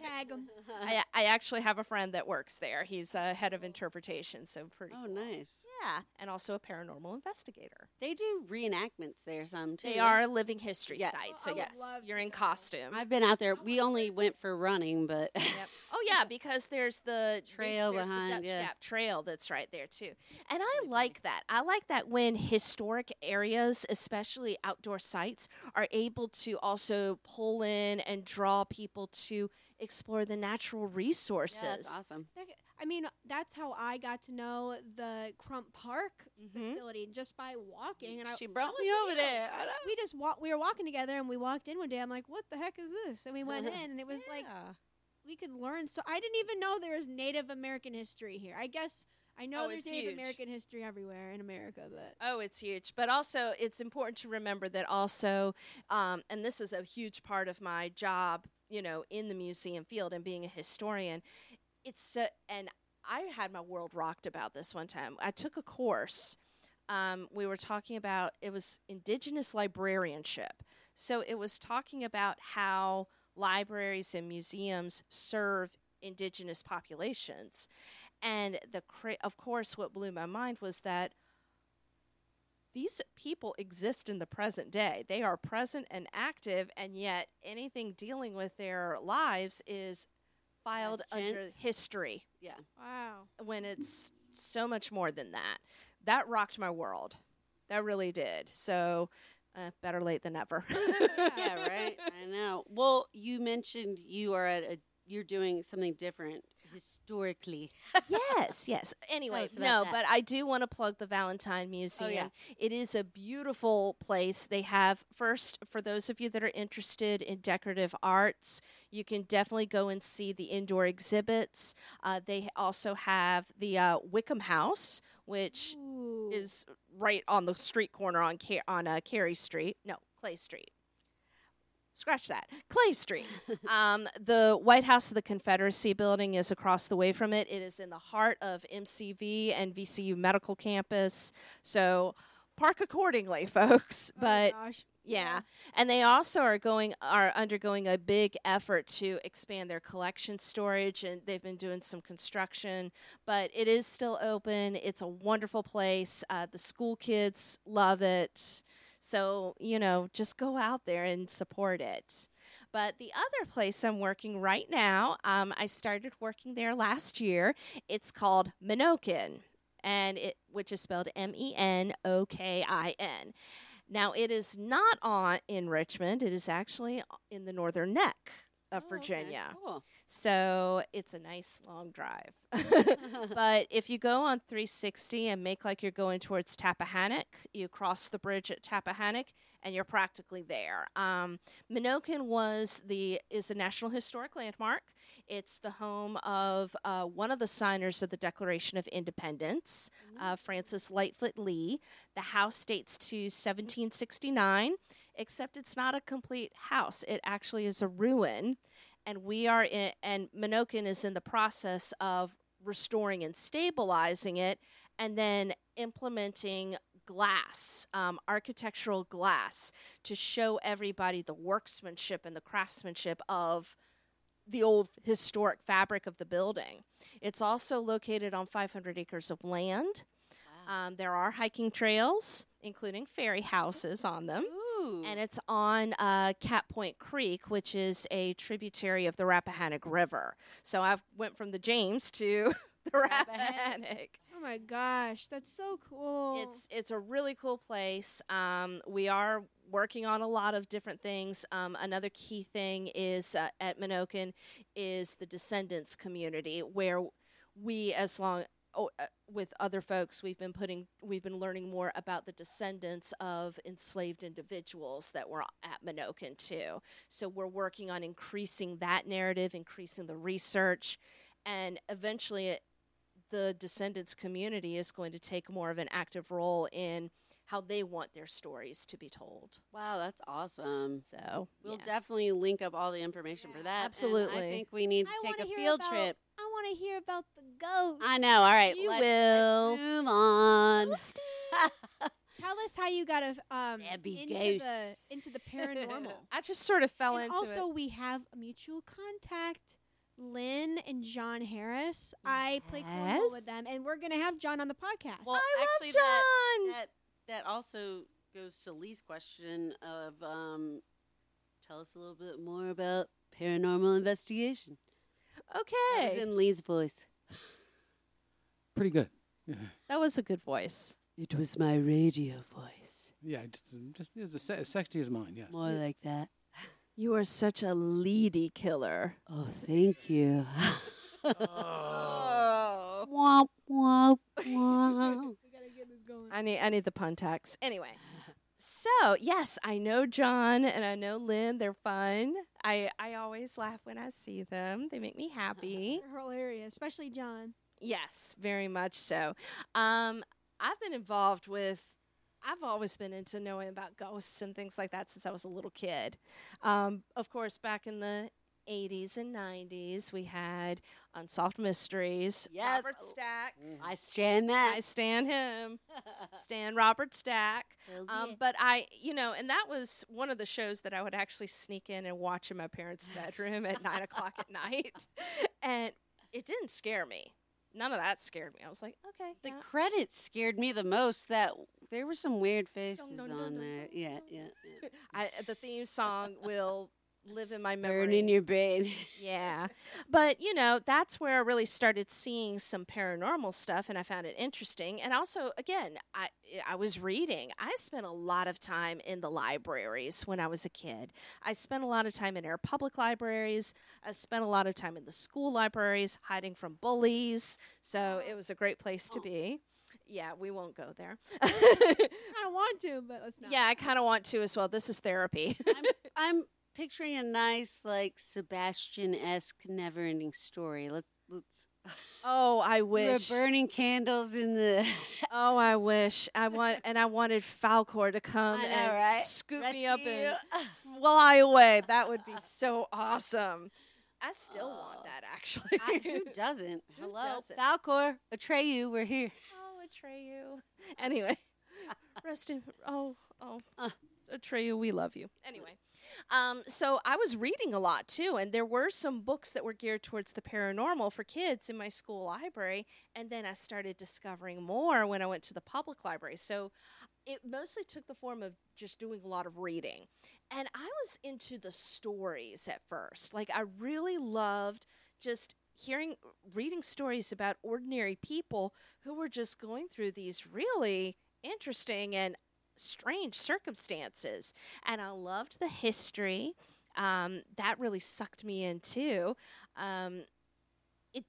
[0.02, 0.48] tag 'em.
[0.82, 2.84] I, I actually have a friend that works there.
[2.84, 4.94] He's a head of interpretation, so pretty.
[4.96, 5.14] Oh, cool.
[5.14, 5.48] nice.
[5.82, 7.88] Yeah, and also a paranormal investigator.
[8.00, 9.88] They do reenactments there some too.
[9.88, 11.10] They are a living history Yeah.
[11.10, 12.94] site, Oh, so I yes, you're in costume.
[12.94, 13.54] I've been out there.
[13.54, 15.68] We only went for running, but Yep.
[15.92, 18.62] Oh yeah, because there's the Trail there's behind, the Dutch yeah.
[18.62, 20.12] Gap Trail that's right there too.
[20.50, 21.42] And I like that.
[21.48, 28.00] I like that when historic areas, especially outdoor sites, are able to also pull in
[28.00, 31.62] and draw people to explore the natural resources.
[31.62, 32.26] yeah, that's awesome.
[32.84, 36.52] I mean, that's how I got to know the Crump Park Mhm.
[36.52, 38.20] facility just by walking.
[38.20, 39.50] And I, She brought that me over there.
[39.50, 39.66] I.
[39.86, 40.38] We just walk.
[40.38, 41.98] We were walking together, and we walked in one day.
[41.98, 44.44] I'm like, "What the heck is this?" And we went in, and it was like
[45.26, 45.86] we could learn.
[45.86, 48.54] So I didn't even know there was Native American history here.
[48.58, 49.06] I guess
[49.38, 50.14] I know Oh, there's Native huge.
[50.20, 52.92] American history everywhere in America, but Oh, it's huge.
[52.96, 55.54] But also, it's important to remember that also,
[55.90, 59.84] um, and this is a huge part of my job, you know, in the museum
[59.84, 61.22] field and being a historian.
[61.84, 62.68] It's so, and
[63.08, 65.16] I had my world rocked about this one time.
[65.20, 66.36] I took a course.
[66.88, 70.62] Um, we were talking about it was indigenous librarianship.
[70.94, 77.68] So it was talking about how libraries and museums serve indigenous populations.
[78.22, 81.12] And the cra- of course, what blew my mind was that
[82.74, 85.04] these people exist in the present day.
[85.08, 90.08] They are present and active, and yet anything dealing with their lives is
[90.64, 91.54] filed Past under tense?
[91.56, 92.54] history Yeah.
[92.78, 93.28] wow.
[93.44, 95.58] when it's so much more than that.
[96.06, 97.16] That rocked my world.
[97.68, 98.48] That really did.
[98.50, 99.08] So,
[99.56, 100.64] uh, better late than never.
[100.70, 101.96] yeah, right.
[102.22, 102.64] I know.
[102.68, 104.78] Well, you mentioned you are at a.
[105.06, 106.44] You're doing something different
[106.74, 107.70] historically.
[108.08, 108.94] yes, yes.
[109.14, 109.92] Anyway, no, that.
[109.92, 112.10] but I do want to plug the Valentine Museum.
[112.10, 112.28] Oh, yeah.
[112.58, 114.46] It is a beautiful place.
[114.46, 118.60] They have, first, for those of you that are interested in decorative arts,
[118.90, 121.74] you can definitely go and see the indoor exhibits.
[122.02, 126.30] Uh, they also have the uh, Wickham House, which Ooh.
[126.32, 126.66] is
[126.98, 129.76] right on the street corner on Car- on uh, Carey Street.
[129.84, 130.70] No, Clay Street.
[131.94, 132.48] Scratch that.
[132.68, 133.26] Clay Street.
[133.68, 137.46] um, the White House of the Confederacy building is across the way from it.
[137.50, 141.32] It is in the heart of MCV and VCU Medical Campus.
[141.62, 142.14] So
[142.56, 144.10] park accordingly, folks.
[144.16, 144.84] Oh, But gosh.
[145.04, 145.40] yeah,
[145.76, 151.04] and they also are going are undergoing a big effort to expand their collection storage,
[151.04, 152.90] and they've been doing some construction.
[153.24, 154.76] But it is still open.
[154.76, 156.24] It's a wonderful place.
[156.28, 158.62] Uh, the school kids love it,
[159.04, 162.28] so you know, just go out there and support it.
[162.72, 167.54] But the other place I'm working right now, um, I started working there last year.
[167.88, 169.40] It's called Menokin,
[169.84, 173.32] and it which is spelled M E N O K I N.
[173.88, 176.22] Now, it is not on in Richmond.
[176.22, 178.16] It is actually in the northern neck
[178.72, 178.96] of Oh, okay.
[178.96, 179.54] Virginia.
[179.62, 179.84] Cool.
[180.16, 182.32] So it's a nice long drive.
[183.34, 188.08] but if you go on 360 and make like you're going towards Tappahannock, you cross
[188.08, 189.26] the bridge at Tappahannock
[189.62, 190.86] and you're practically there.
[190.94, 191.40] Um,
[191.70, 194.82] Menokin was the is a National Historic Landmark.
[195.26, 199.90] It's the home of uh, one of the signers of the Declaration of Independence,
[200.20, 201.80] uh, Francis Lightfoot Lee.
[202.14, 204.74] The house dates to 1769.
[205.16, 207.04] except it's not a complete house.
[207.06, 208.56] It actually is a ruin.
[209.06, 212.34] And we are in, and Menokin is in the process of
[212.64, 214.58] restoring and stabilizing it
[214.98, 216.76] and then implementing
[217.06, 219.72] glass, um, architectural glass,
[220.04, 223.76] to show everybody the workmanship and the craftsmanship of
[224.46, 226.84] the old historic fabric of the building.
[227.20, 230.04] It's also located on 500 acres of land.
[230.68, 234.44] Um, there are hiking trails, including fairy houses on them.
[234.44, 234.63] Ooh.
[235.04, 240.36] And it's on uh, Cat Point Creek, which is a tributary of the Rappahannock River.
[240.62, 242.52] So I went from the James to
[242.92, 244.08] the Rappahannock.
[244.36, 246.42] Oh my gosh, that's so cool.
[246.42, 248.20] It's it's a really cool place.
[248.28, 251.44] Um, we are working on a lot of different things.
[251.52, 254.32] Um, another key thing is uh, at Menokin
[254.76, 257.02] is the descendants community, where
[257.62, 258.44] we, as long
[258.76, 263.12] oh, uh, with other folks, we've been putting we've been learning more about the descendants
[263.20, 266.80] of enslaved individuals that were at Menokin too.
[267.08, 270.98] So we're working on increasing that narrative, increasing the research,
[271.46, 272.60] and eventually it,
[273.30, 277.10] the descendants community is going to take more of an active role in
[277.46, 279.58] how they want their stories to be told.
[279.72, 281.02] wow, that's awesome.
[281.10, 281.84] So We'll yeah.
[281.84, 283.96] definitely link up all the information for that.
[284.02, 286.16] and I think we need to I take a field about- trip.
[286.38, 288.04] I want to hear about the ghosts.
[288.08, 288.40] I know.
[288.40, 288.74] All right.
[288.76, 289.76] You will.
[289.76, 290.88] Move on.
[292.40, 296.12] Tell us how you got to um into the into the paranormal.
[296.32, 297.74] I just sort of fell and into also, it.
[297.74, 299.78] we have a mutual contact,
[300.18, 302.12] Lynn and John Harris.
[302.24, 305.24] I play cornhole with them, and we're gonna have John on the podcast.
[305.24, 306.66] Well, I actually, love John.
[306.72, 306.88] that that
[307.46, 308.02] also
[308.34, 310.82] goes to Lee's question of um,
[311.66, 313.06] tell us a little bit more about
[313.40, 314.76] paranormal investigation.
[315.54, 316.00] Okay.
[316.00, 317.06] That was in Lee's voice.
[318.74, 319.08] Pretty good.
[319.88, 320.96] that was a good voice.
[321.16, 323.12] It was my radio voice.
[323.22, 325.34] Yeah, just, just it's as as sexy as mine.
[325.34, 325.52] Yes.
[325.52, 326.28] More like that.
[326.96, 329.16] You are such a leady killer.
[329.30, 330.44] Oh, thank you.
[331.24, 333.06] Oh.
[333.10, 335.36] womp womp womp.
[336.14, 336.28] Going.
[336.32, 337.56] I need I need the pun tax.
[337.62, 337.90] Anyway.
[338.56, 341.58] So yes, I know John and I know Lynn.
[341.58, 342.34] They're fun.
[342.62, 344.88] I I always laugh when I see them.
[344.90, 346.00] They make me happy.
[346.08, 347.54] They're hilarious, especially John.
[347.80, 349.34] Yes, very much so.
[349.74, 350.22] Um,
[350.60, 351.82] I've been involved with.
[352.46, 355.48] I've always been into knowing about ghosts and things like that since I was a
[355.48, 356.16] little kid.
[356.62, 358.30] Um, of course, back in the
[358.68, 360.80] 80s and 90s, we had
[361.14, 362.48] Unsolved Mysteries.
[362.52, 362.82] Yes.
[362.84, 363.54] Robert Stack.
[363.84, 364.74] I stand that.
[364.76, 365.78] I stand him.
[366.44, 367.66] Stan Robert Stack.
[367.92, 371.02] Hells Um, but I, you know, and that was one of the shows that I
[371.02, 375.06] would actually sneak in and watch in my parents' bedroom at nine o'clock at night.
[375.62, 375.92] And
[376.32, 377.34] it didn't scare me.
[377.76, 378.60] None of that scared me.
[378.64, 379.32] I was like, okay.
[379.42, 379.60] The yeah.
[379.60, 381.28] credits scared me the most.
[381.28, 381.52] That
[381.90, 383.80] there were some weird faces dun, dun, on dun, there.
[383.80, 384.46] dun, Yeah, yeah.
[384.82, 384.88] yeah.
[385.14, 386.90] I, the theme song will
[387.32, 388.06] live in my memory.
[388.06, 388.90] Burn in your brain.
[389.20, 389.68] yeah.
[390.10, 394.26] But, you know, that's where I really started seeing some paranormal stuff and I found
[394.26, 395.00] it interesting.
[395.00, 396.28] And also, again, I
[396.68, 397.50] I was reading.
[397.58, 401.12] I spent a lot of time in the libraries when I was a kid.
[401.42, 403.74] I spent a lot of time in our public libraries.
[404.06, 407.58] I spent a lot of time in the school libraries hiding from bullies.
[407.80, 409.22] So it was a great place to oh.
[409.22, 409.60] be.
[410.06, 411.16] Yeah, we won't go there.
[411.42, 413.50] I want to, but let's not.
[413.50, 414.68] yeah, I kind of want to as well.
[414.68, 415.56] This is therapy.
[415.66, 415.84] I'm,
[416.16, 416.44] I'm
[416.74, 420.90] picturing a nice, like Sebastian esque, never ending story.
[420.90, 421.66] Let, let's.
[422.24, 423.30] oh, I wish.
[423.30, 424.86] We were burning candles in the.
[425.36, 429.22] Oh, I wish I want, and I wanted Falcor to come know, and right?
[429.24, 430.12] scoop me up Rescue
[430.52, 430.66] and
[431.00, 431.82] fly away.
[431.88, 433.70] That would be so awesome.
[434.22, 435.02] I still want Oh.
[435.04, 435.80] that actually.
[435.84, 436.82] I, who doesn't?
[437.00, 437.58] Who Hello, doesn't?
[437.58, 439.32] Falcor, Atreyu, we're here.
[439.54, 440.60] oh, Atreyu.
[441.02, 441.36] Anyway,
[442.24, 442.62] rest in.
[442.86, 443.90] Oh, oh, Uh.
[444.32, 445.26] Atreyu, we love you.
[445.44, 445.76] Anyway,
[446.30, 449.72] um, so I was reading a lot too, and there were some books that were
[449.72, 454.62] geared towards the paranormal for kids in my school library, and then I started discovering
[454.62, 456.36] more when I went to the public library.
[456.36, 456.70] So
[457.26, 460.06] it mostly took the form of just doing a lot of reading.
[460.50, 463.32] And I was into the stories at first.
[463.32, 464.86] Like, I really loved
[465.20, 466.14] just hearing,
[466.54, 468.74] reading stories about ordinary people
[469.04, 472.36] who were just going through these really interesting and
[472.76, 474.52] strange circumstances.
[474.86, 476.52] And I loved the history.
[476.96, 479.36] Um, that really sucked me in too.
[479.76, 480.22] Um,
[481.12, 481.24] it,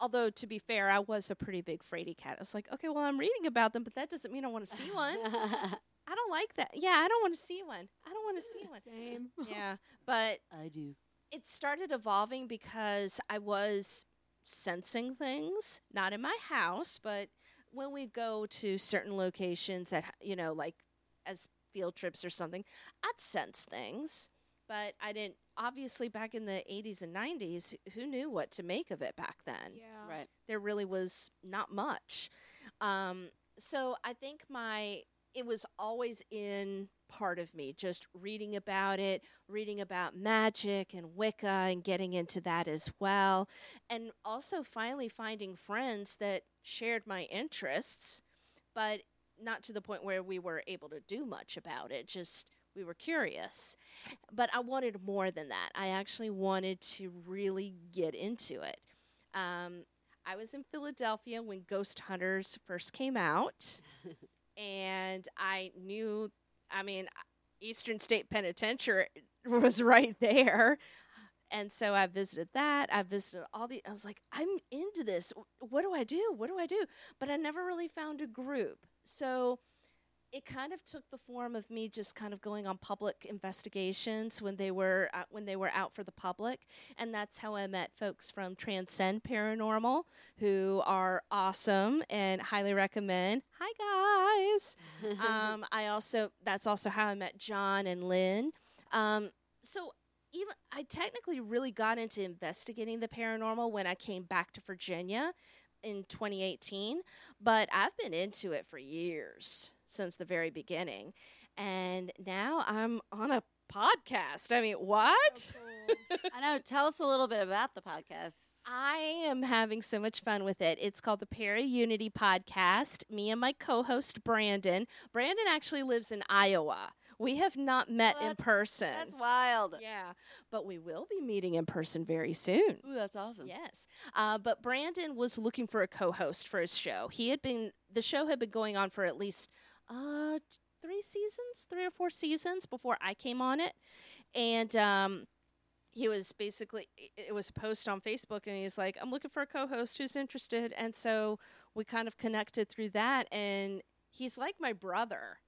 [0.00, 2.36] although to be fair, I was a pretty big fraidy cat.
[2.38, 4.66] I was like, okay, well, I'm reading about them, but that doesn't mean I want
[4.66, 5.18] to see one.
[5.24, 6.70] I don't like that.
[6.74, 7.88] Yeah, I don't want to see one.
[8.06, 8.80] I don't want to see one.
[8.86, 9.28] Same.
[9.50, 9.76] Yeah,
[10.06, 10.94] but I do.
[11.30, 14.04] it started evolving because I was
[14.42, 17.28] sensing things, not in my house, but
[17.70, 20.74] when we go to certain locations that you know, like
[21.30, 22.64] as field trips or something,
[23.04, 24.30] I'd sense things.
[24.68, 28.90] But I didn't, obviously, back in the 80s and 90s, who knew what to make
[28.90, 29.72] of it back then?
[29.74, 30.08] Yeah.
[30.08, 30.28] Right.
[30.46, 32.30] there really was not much.
[32.80, 35.02] Um, so I think my
[35.34, 41.14] it was always in part of me, just reading about it, reading about magic and
[41.14, 43.48] Wicca, and getting into that as well,
[43.88, 48.22] and also finally finding friends that shared my interests,
[48.74, 49.02] but
[49.42, 52.06] not to the point where we were able to do much about it.
[52.06, 53.76] Just we were curious,
[54.32, 55.70] but I wanted more than that.
[55.74, 58.78] I actually wanted to really get into it.
[59.34, 59.84] Um,
[60.26, 63.80] I was in Philadelphia when Ghost Hunters first came out,
[64.56, 66.30] and I knew,
[66.70, 67.06] I mean,
[67.60, 69.08] Eastern State Penitentiary
[69.46, 70.78] was right there.
[71.52, 72.88] And so I visited that.
[72.92, 75.32] I visited all the, I was like, I'm into this.
[75.58, 76.32] What do I do?
[76.36, 76.84] What do I do?
[77.18, 78.86] But I never really found a group.
[79.10, 79.58] So
[80.32, 84.40] it kind of took the form of me just kind of going on public investigations
[84.40, 86.60] when they were uh, when they were out for the public
[86.96, 90.02] and that's how I met folks from Transcend Paranormal
[90.38, 93.42] who are awesome and highly recommend.
[93.58, 94.76] Hi guys.
[95.28, 98.52] um, I also that's also how I met John and Lynn.
[98.92, 99.30] Um,
[99.62, 99.92] so
[100.32, 105.32] even I technically really got into investigating the paranormal when I came back to Virginia
[105.82, 107.00] in 2018,
[107.40, 111.12] but I've been into it for years since the very beginning.
[111.56, 114.52] And now I'm on a podcast.
[114.52, 115.50] I mean, what?
[116.34, 116.58] I know.
[116.64, 118.34] Tell us a little bit about the podcast.
[118.66, 120.78] I am having so much fun with it.
[120.80, 123.04] It's called the Paraunity Podcast.
[123.10, 124.86] Me and my co host, Brandon.
[125.12, 126.92] Brandon actually lives in Iowa.
[127.20, 128.92] We have not met in person.
[128.92, 129.74] That's wild.
[129.80, 130.12] yeah,
[130.50, 132.78] but we will be meeting in person very soon.
[132.88, 133.46] Ooh, that's awesome.
[133.46, 133.86] Yes.
[134.16, 137.08] Uh, but Brandon was looking for a co host for his show.
[137.12, 139.50] He had been, the show had been going on for at least
[139.90, 140.38] uh,
[140.80, 143.74] three seasons, three or four seasons before I came on it.
[144.34, 145.26] And um,
[145.90, 149.42] he was basically, it was a post on Facebook, and he's like, I'm looking for
[149.42, 150.72] a co host who's interested.
[150.76, 151.38] And so
[151.74, 153.26] we kind of connected through that.
[153.30, 155.38] And he's like my brother.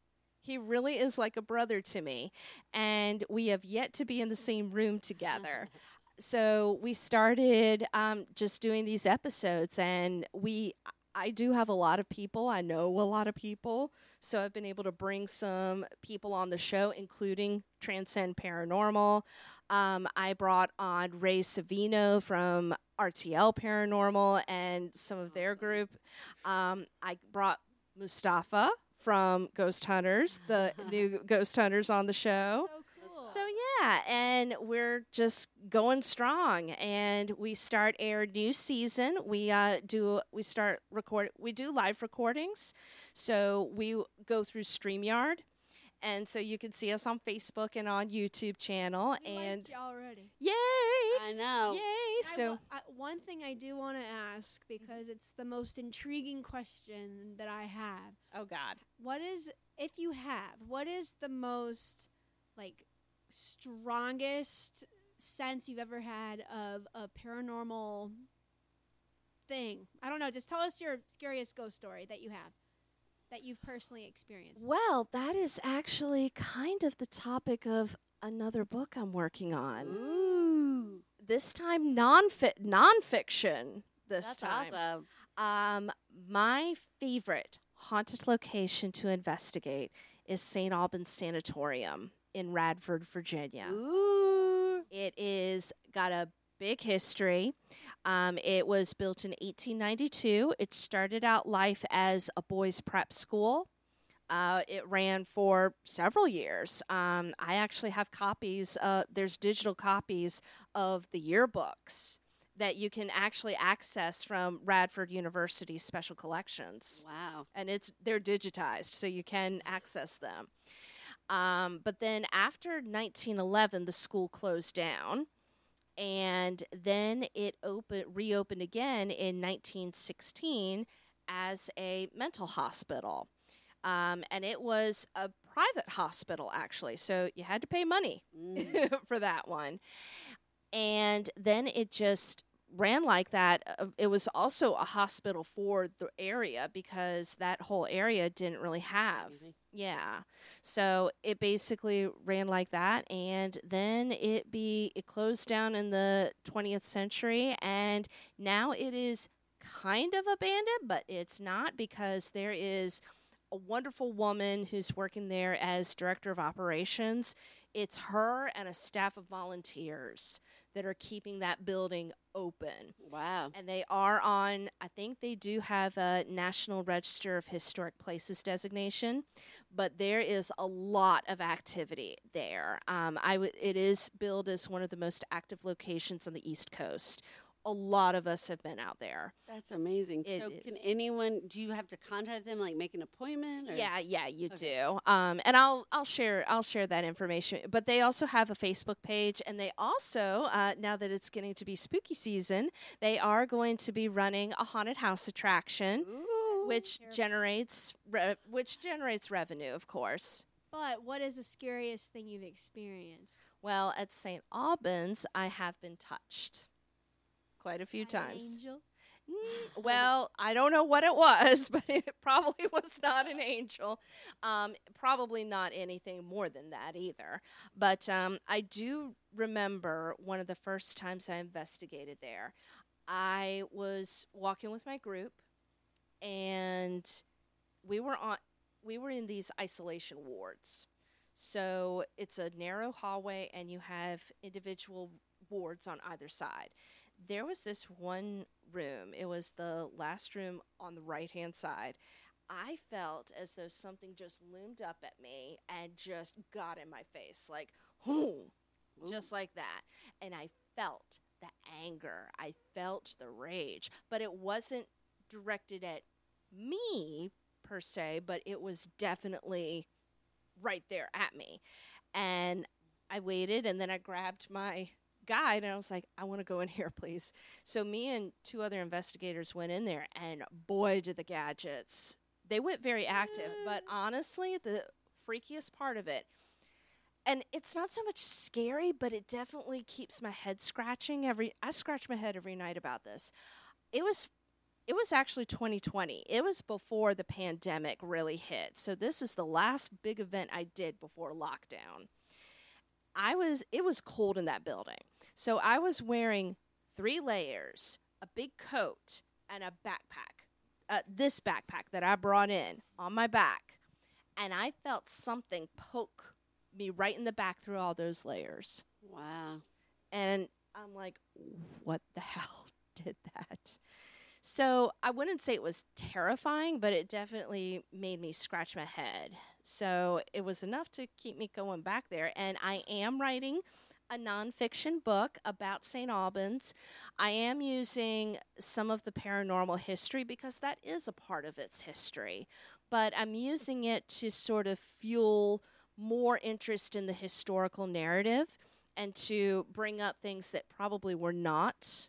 [0.43, 2.32] He really is like a brother to me.
[2.74, 5.70] And we have yet to be in the same room together.
[6.18, 10.74] So we started um, just doing these episodes and we
[11.14, 12.49] i do have a lot of people.
[12.49, 13.93] I know a lot of people.
[14.20, 19.22] So i've been able to bring some people on the show including transcend paranormal.
[19.70, 25.90] Um, i brought on ray savino from rtl paranormal and some of their group.
[26.45, 27.59] Um, i brought
[27.99, 28.70] mustafa
[29.03, 33.28] from ghost hunters the new ghost hunters on the show So cool.
[33.32, 33.40] so
[33.80, 39.18] yeah, and we're just going strong, and we start our new season.
[39.24, 42.74] We uh, do we start record we do live recordings,
[43.12, 45.38] so we go through Streamyard,
[46.03, 49.76] and so you can see us on Facebook and on YouTube channel, We and you
[49.76, 50.30] already.
[50.40, 50.50] yay,
[51.22, 51.72] I know.
[51.74, 51.80] yay!
[51.80, 54.05] I So wa- I, one thing I do want to
[54.36, 58.14] ask because it's the most intriguing question that I have.
[58.34, 62.09] oh god, What is, if you have, what is the most
[62.57, 62.84] like
[63.30, 64.84] strongest
[65.18, 68.11] sense you've ever had of a paranormal
[69.48, 69.86] thing?
[70.03, 70.30] I don't know.
[70.30, 72.53] Just tell us your scariest ghost story that you have
[73.33, 74.64] that you've personally experienced.
[74.64, 79.87] well, that is actually kind of the topic of another book I'm working on.
[79.89, 83.83] Ooh, This time non-fi- nonfiction.
[84.09, 84.72] This that's time.
[84.74, 85.07] awesome.
[85.39, 85.91] Um,
[86.28, 89.91] my favorite haunted location to investigate
[90.26, 90.72] is St.
[90.72, 93.66] Albans Sanatorium in Radford, Virginia.
[93.72, 94.83] Ooh.
[94.91, 96.28] It is got a
[96.61, 97.55] big history.
[98.05, 100.55] Um, it was built in 1892.
[100.59, 103.68] It started out life as a boys' prep school.
[104.30, 106.82] Uh, it ran for several years.
[106.88, 108.76] Um, I actually have copies.
[108.80, 110.40] Uh, there's digital copies
[110.74, 112.18] of the yearbooks
[112.57, 117.46] that you can actually access from Radford University Special Collections Wow.
[117.55, 120.48] and it's they're digitized, so you can access them.
[121.28, 125.26] Um, but then after 1911, the school closed down,
[125.99, 130.86] and then it opened reopened again in 1916
[131.28, 133.28] as a mental hospital.
[133.84, 136.97] Um, and it was a private hospital, actually.
[136.97, 138.90] So you had to pay money Mm.
[139.09, 139.80] for that one.
[140.72, 142.45] And then it just
[142.75, 143.62] ran like that.
[143.79, 148.81] Uh, It was also a hospital for the area because that whole area didn't really
[148.81, 149.33] have.
[149.73, 150.23] Yeah.
[150.61, 156.33] So it basically ran like that and then it be it closed down in the
[156.45, 158.07] 20th century and
[158.39, 159.29] now it is
[159.61, 163.01] kind of abandoned but it's not because there is
[163.53, 167.35] a wonderful woman who's working there as director of operations.
[167.75, 170.41] It's her and a staff of volunteers
[170.75, 172.95] that are keeping that building open.
[173.11, 173.51] Wow.
[173.55, 178.43] And they are on, I think they do have a National Register of Historic Places
[178.43, 179.25] designation,
[179.75, 182.79] but there is a lot of activity there.
[182.89, 186.51] Um, I w- it is billed as one of the most active locations on the
[186.51, 187.23] East Coast.
[187.65, 189.35] A lot of us have been out there.
[189.47, 190.25] That's amazing.
[190.27, 191.43] It so, can anyone?
[191.47, 193.71] Do you have to contact them, like make an appointment?
[193.71, 193.75] Or?
[193.75, 194.75] Yeah, yeah, you Okay.
[194.85, 194.99] do.
[195.07, 197.61] Um, and I'll I'll share I'll share that information.
[197.71, 201.55] But they also have a Facebook page, and they also uh, now that it's getting
[201.55, 206.65] to be spooky season, they are going to be running a haunted house attraction, Ooh.
[206.67, 207.15] which Terrible.
[207.15, 210.47] generates re- which generates revenue, of course.
[210.73, 213.41] But what is the scariest thing you've experienced?
[213.61, 214.43] Well, at St.
[214.53, 216.69] Albans, I have been touched
[217.63, 218.57] quite a few times.
[218.57, 218.81] angel?
[219.31, 224.01] Mm, well, I don't know what it was, but it probably was not an angel.
[224.43, 227.41] Um, probably not anything more than that either.
[227.77, 232.55] But um, I do remember one of the first times I investigated there.
[233.07, 235.33] I was walking with my group,
[236.21, 237.09] and
[237.87, 238.39] we were on.
[238.85, 240.89] We were in these isolation wards.
[241.35, 245.11] So it's a narrow hallway, and you have individual
[245.51, 246.71] wards on either side.
[247.29, 249.12] There was this one room.
[249.16, 251.97] It was the last room on the right hand side.
[252.51, 257.03] I felt as though something just loomed up at me and just got in my
[257.12, 257.70] face, like,
[258.05, 258.51] whoo,
[259.09, 259.83] just like that.
[260.20, 261.49] And I felt the
[261.83, 262.31] anger.
[262.39, 264.87] I felt the rage, but it wasn't
[265.31, 266.03] directed at
[266.55, 269.87] me per se, but it was definitely
[270.61, 271.61] right there at me.
[272.14, 272.66] And
[273.11, 274.91] I waited and then I grabbed my
[275.27, 277.33] guide and I was like, I want to go in here, please.
[277.64, 282.16] So me and two other investigators went in there and boy did the gadgets.
[282.49, 283.93] They went very active, but mm.
[283.93, 284.85] honestly, the
[285.29, 286.27] freakiest part of it
[287.25, 291.70] and it's not so much scary, but it definitely keeps my head scratching every I
[291.70, 293.31] scratch my head every night about this.
[293.93, 294.29] It was
[294.87, 296.25] it was actually 2020.
[296.29, 298.77] It was before the pandemic really hit.
[298.77, 302.09] So this was the last big event I did before lockdown.
[303.14, 304.99] I was it was cold in that building.
[305.35, 306.57] So I was wearing
[306.97, 310.45] three layers, a big coat, and a backpack.
[310.89, 313.80] Uh, this backpack that I brought in on my back.
[314.37, 316.35] And I felt something poke
[316.76, 318.83] me right in the back through all those layers.
[319.09, 319.59] Wow.
[320.11, 321.16] And I'm like,
[321.83, 323.78] what the hell did that?
[324.41, 329.30] So I wouldn't say it was terrifying, but it definitely made me scratch my head.
[329.62, 332.33] So it was enough to keep me going back there.
[332.35, 333.61] And I am writing
[334.11, 336.11] a nonfiction book about St.
[336.11, 336.74] Albans.
[337.18, 341.82] I am using some of the paranormal history because that is a part of its
[341.82, 342.46] history,
[342.90, 345.62] but I'm using it to sort of fuel
[345.96, 348.59] more interest in the historical narrative
[348.96, 352.09] and to bring up things that probably were not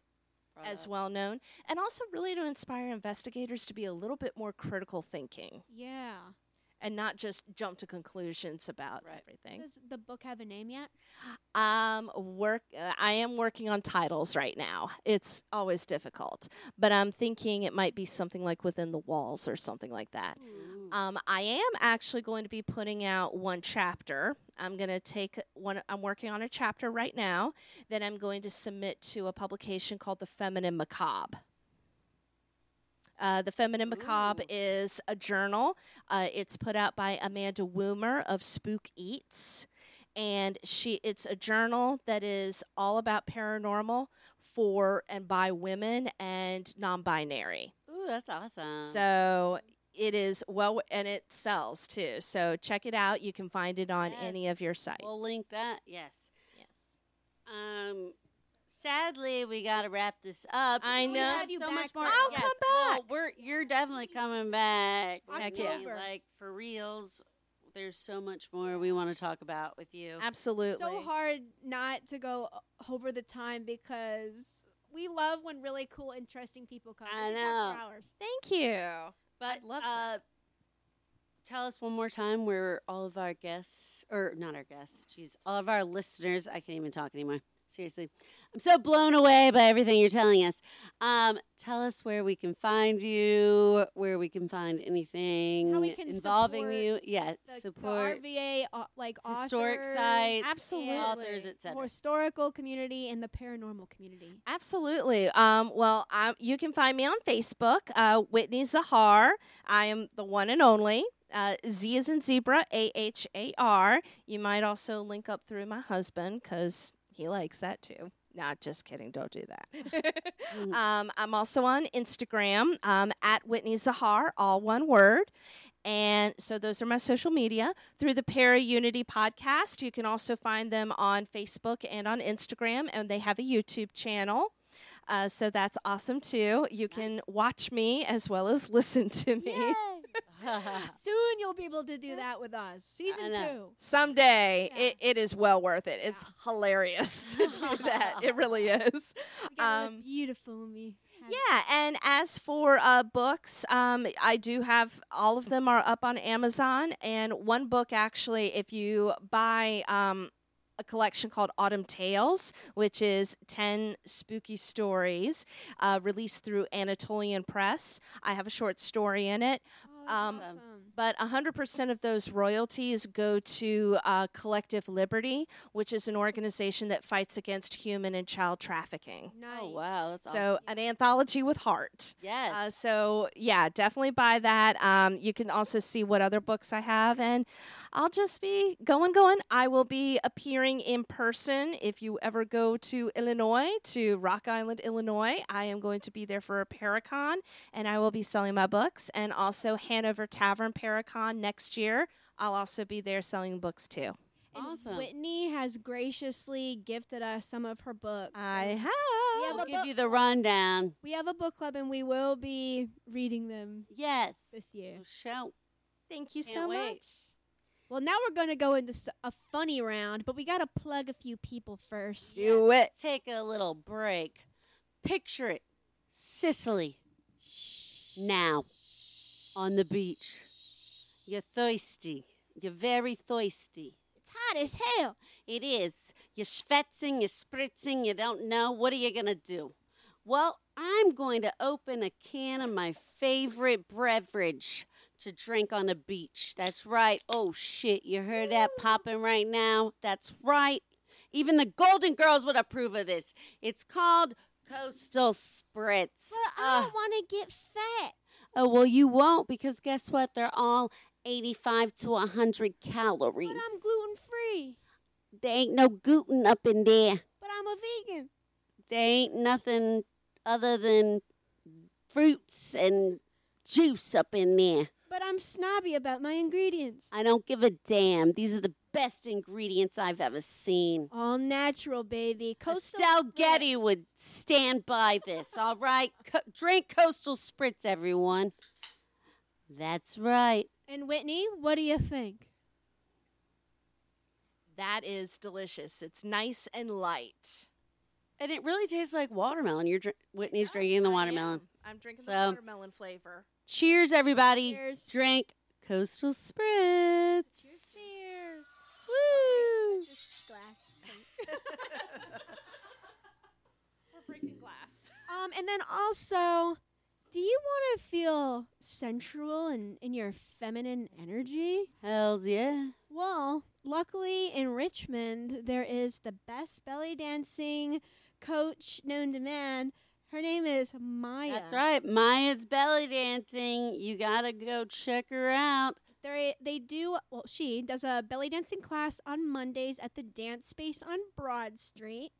[0.65, 4.53] as well known, and also really to inspire investigators to be a little bit more
[4.53, 6.33] critical thinking Yeah.
[6.83, 9.19] And not just jump to conclusions about Right.
[9.25, 9.61] everything.
[9.61, 10.89] Does the book have a name yet?
[11.55, 12.61] Um, work.
[12.77, 14.89] Uh, I am working on titles right now.
[15.05, 19.55] It's always difficult, but I'm thinking it might be something like within the walls or
[19.55, 20.37] something like that.
[20.91, 24.35] Um, I am actually going to be putting out one chapter.
[24.59, 25.81] I'm going to take one.
[25.89, 27.53] I'm working on a chapter right now
[27.89, 31.39] that I'm going to submit to a publication called The Feminine Macabre.
[33.19, 34.45] Uh, the Feminine Macabre Ooh.
[34.49, 35.77] is a journal.
[36.09, 39.67] Uh, it's put out by Amanda Woomer of Spook Eats,
[40.15, 40.99] and she.
[41.03, 44.07] It's a journal that is all about paranormal
[44.55, 47.73] for and by women and non-binary.
[47.89, 48.83] Ooh, that's awesome.
[48.91, 49.59] So
[49.93, 52.17] it is well, and it sells too.
[52.19, 53.21] So check it out.
[53.21, 54.19] You can find it on Yes.
[54.23, 55.03] any of your sites.
[55.03, 55.79] we'll link that.
[55.85, 56.29] Yes.
[56.57, 56.67] yes.
[57.47, 58.13] Um.
[58.75, 60.81] Sadly, we got to wrap this up.
[60.83, 61.19] I We know.
[61.21, 62.05] have Have you so back much more.
[62.05, 63.01] I'll yes, come well, back.
[63.09, 65.21] we're you're definitely coming back.
[65.31, 65.77] Heck I yeah.
[65.77, 67.23] mean, Like for reals,
[67.75, 70.17] there's so much more we want to talk about with you.
[70.21, 70.77] Absolutely.
[70.79, 72.49] So hard not to go
[72.89, 74.63] over the time because
[74.93, 77.07] we love when really cool, interesting people come.
[77.13, 77.73] I We talk know.
[77.77, 78.13] for hours.
[78.19, 78.79] Thank you.
[79.39, 79.89] But I'd love to.
[79.89, 80.17] uh,
[81.45, 85.35] tell us one more time where all of our guests, or not our guests, geez,
[85.45, 86.47] all of our listeners.
[86.47, 87.39] I can't even talk anymore.
[87.69, 88.11] Seriously,
[88.53, 90.61] I'm so blown away by everything you're telling us.
[91.01, 95.93] Um, tell us where we can find you, where we can find anything How we
[95.93, 96.99] can involving support you.
[97.03, 100.97] Yeah, The, the support RVA, uh, like historic authors, sites, Absolutely.
[100.97, 101.81] authors, the etc.
[101.81, 104.35] historical community and the paranormal community.
[104.45, 105.29] Absolutely.
[105.29, 109.31] Um, well, I, you can find me on Facebook, uh, Whitney Zahar.
[109.65, 111.05] I am the one and only.
[111.33, 114.01] Uh, Z is in zebra, A H A R.
[114.27, 118.11] You might also link up through my husband because he likes that too.
[118.35, 119.11] Not just kidding.
[119.11, 120.23] Don't do that.
[120.73, 125.29] um, I'm also on Instagram um, at Whitney Zahar, all one word.
[125.85, 127.73] And so those are my social media.
[127.99, 133.09] Through the Paraunity podcast, you can also find them on Facebook and on Instagram, and
[133.09, 134.53] they have a YouTube channel.
[135.07, 136.65] Uh, so that's awesome too.
[136.71, 139.73] You can watch me as well as listen to me.
[140.95, 142.83] Soon you'll be able to do that with us.
[142.83, 143.69] Season two.
[143.77, 144.81] Someday, Yeah.
[144.83, 145.99] it, it is well worth it.
[146.03, 148.15] It's hilarious to do that.
[148.21, 149.13] It really is.
[149.59, 155.01] Um, beautiful when we have Yeah, and as for uh, books, um, I do have
[155.11, 160.29] all of them are up on Amazon, and one book actually, if you buy um,
[160.79, 165.45] a collection called Autumn Tales, which is ten spooky stories
[165.79, 167.99] uh, released through Anatolian Press.
[168.23, 169.61] I have a short story in it.
[170.07, 170.82] Um, awesome.
[170.95, 177.03] But 100% of those royalties go to uh, Collective Liberty, which is an organization that
[177.03, 179.31] fights against human and child trafficking.
[179.39, 179.59] Nice.
[179.61, 180.37] Oh wow, that's awesome.
[180.37, 182.15] So, an anthology with heart.
[182.21, 182.53] yes.
[182.53, 184.81] Uh, so, yeah, definitely buy that.
[184.83, 187.45] Um, you can also see what other books I have, and
[187.91, 189.37] I'll just be going, going.
[189.51, 194.81] I will be appearing in person if you ever go to Illinois, to Rock Island,
[194.83, 195.43] Illinois.
[195.49, 197.35] I am going to be there for a Paracon,
[197.73, 202.07] and I will be selling my books, and also Hanover Tavern Paracon next year.
[202.37, 204.13] I'll also be there selling books too.
[204.55, 204.97] And Awesome.
[204.97, 208.33] Whitney has graciously gifted us some of her books.
[208.35, 208.91] I and have.
[209.41, 210.93] We have I'll give book you the rundown.
[211.03, 214.33] we have a book club and we will be reading them Yes.
[214.51, 214.99] this year.
[215.07, 215.53] Shout.
[216.09, 216.89] Thank you Can't so wait.
[216.93, 217.05] much.
[217.89, 221.09] Well, now we're going to go into a funny round, but we got to plug
[221.09, 222.35] a few people first.
[222.35, 222.91] Do it.
[222.99, 224.45] Take a little break.
[225.03, 225.61] Picture it.
[226.11, 226.97] Sicily.
[227.41, 228.17] Shh.
[228.17, 228.65] Now.
[229.55, 230.43] On the beach.
[231.25, 232.25] You're thirsty.
[232.59, 233.97] You're very thirsty.
[234.15, 235.15] It's hot as hell.
[235.47, 235.93] It is.
[236.35, 238.71] You're schwitzing, you're spritzing, you don't know.
[238.71, 239.73] What are you going to do?
[240.25, 244.87] Well, I'm going to open a can of my favorite beverage
[245.19, 246.53] to drink on the beach.
[246.57, 247.21] That's right.
[247.29, 248.05] Oh, shit.
[248.05, 249.91] You heard that popping right now?
[250.01, 250.81] That's right.
[251.31, 253.33] Even the Golden Girls would approve of this.
[253.61, 254.33] It's called
[254.69, 256.29] Coastal Spritz.
[256.29, 258.13] But I don't want to get fat.
[258.55, 260.35] Oh, well, you won't because guess what?
[260.35, 260.91] They're all
[261.25, 263.49] 85 to 100 calories.
[263.49, 264.77] But I'm gluten free.
[265.41, 267.21] There ain't no gluten up in there.
[267.41, 267.75] But I'm a
[268.07, 268.29] vegan.
[268.89, 270.03] There ain't nothing
[270.45, 271.21] other than
[272.09, 273.19] fruits and
[273.65, 274.89] juice up in there.
[275.09, 277.09] But I'm snobby about my ingredients.
[277.13, 278.31] I don't give a damn.
[278.31, 281.07] These are the best ingredients I've ever seen.
[281.11, 282.57] All natural, baby.
[282.59, 283.35] Coastal Estelle Spritz.
[283.35, 286.11] Getty would stand by this, all right?
[286.31, 288.51] Co- drink Coastal Spritz, everyone.
[289.69, 290.65] That's right.
[290.87, 292.47] And Whitney, what do you think?
[294.75, 296.01] That is delicious.
[296.01, 297.67] It's nice and light.
[298.39, 299.87] And it really tastes like watermelon.
[299.87, 301.53] You're dr- Whitney's drinking the I watermelon.
[301.61, 301.67] am.
[301.85, 303.45] I'm drinking So- the watermelon flavor.
[303.67, 304.73] Cheers, everybody.
[304.73, 305.05] Cheers.
[305.05, 305.53] Drink
[305.87, 307.43] Coastal Spritz.
[307.93, 308.65] Cheers.
[309.07, 310.03] Woo!
[310.05, 310.91] Just glass.
[314.13, 315.11] We're breaking glass.
[315.33, 316.77] Um, and then also,
[317.33, 321.85] do you want to feel sensual and in your feminine energy?
[322.03, 322.89] Hells yeah.
[323.09, 328.01] Well, luckily in Richmond, there is the best belly dancing
[328.39, 329.93] coach known to man.
[330.31, 331.53] Her name is Maya.
[331.53, 332.05] That's right.
[332.05, 333.95] Maya's belly dancing.
[333.95, 335.97] You gotta go check her out.
[336.23, 337.43] They they do well.
[337.47, 342.31] She does a belly dancing class on Mondays at the Dance Space on Broad Street,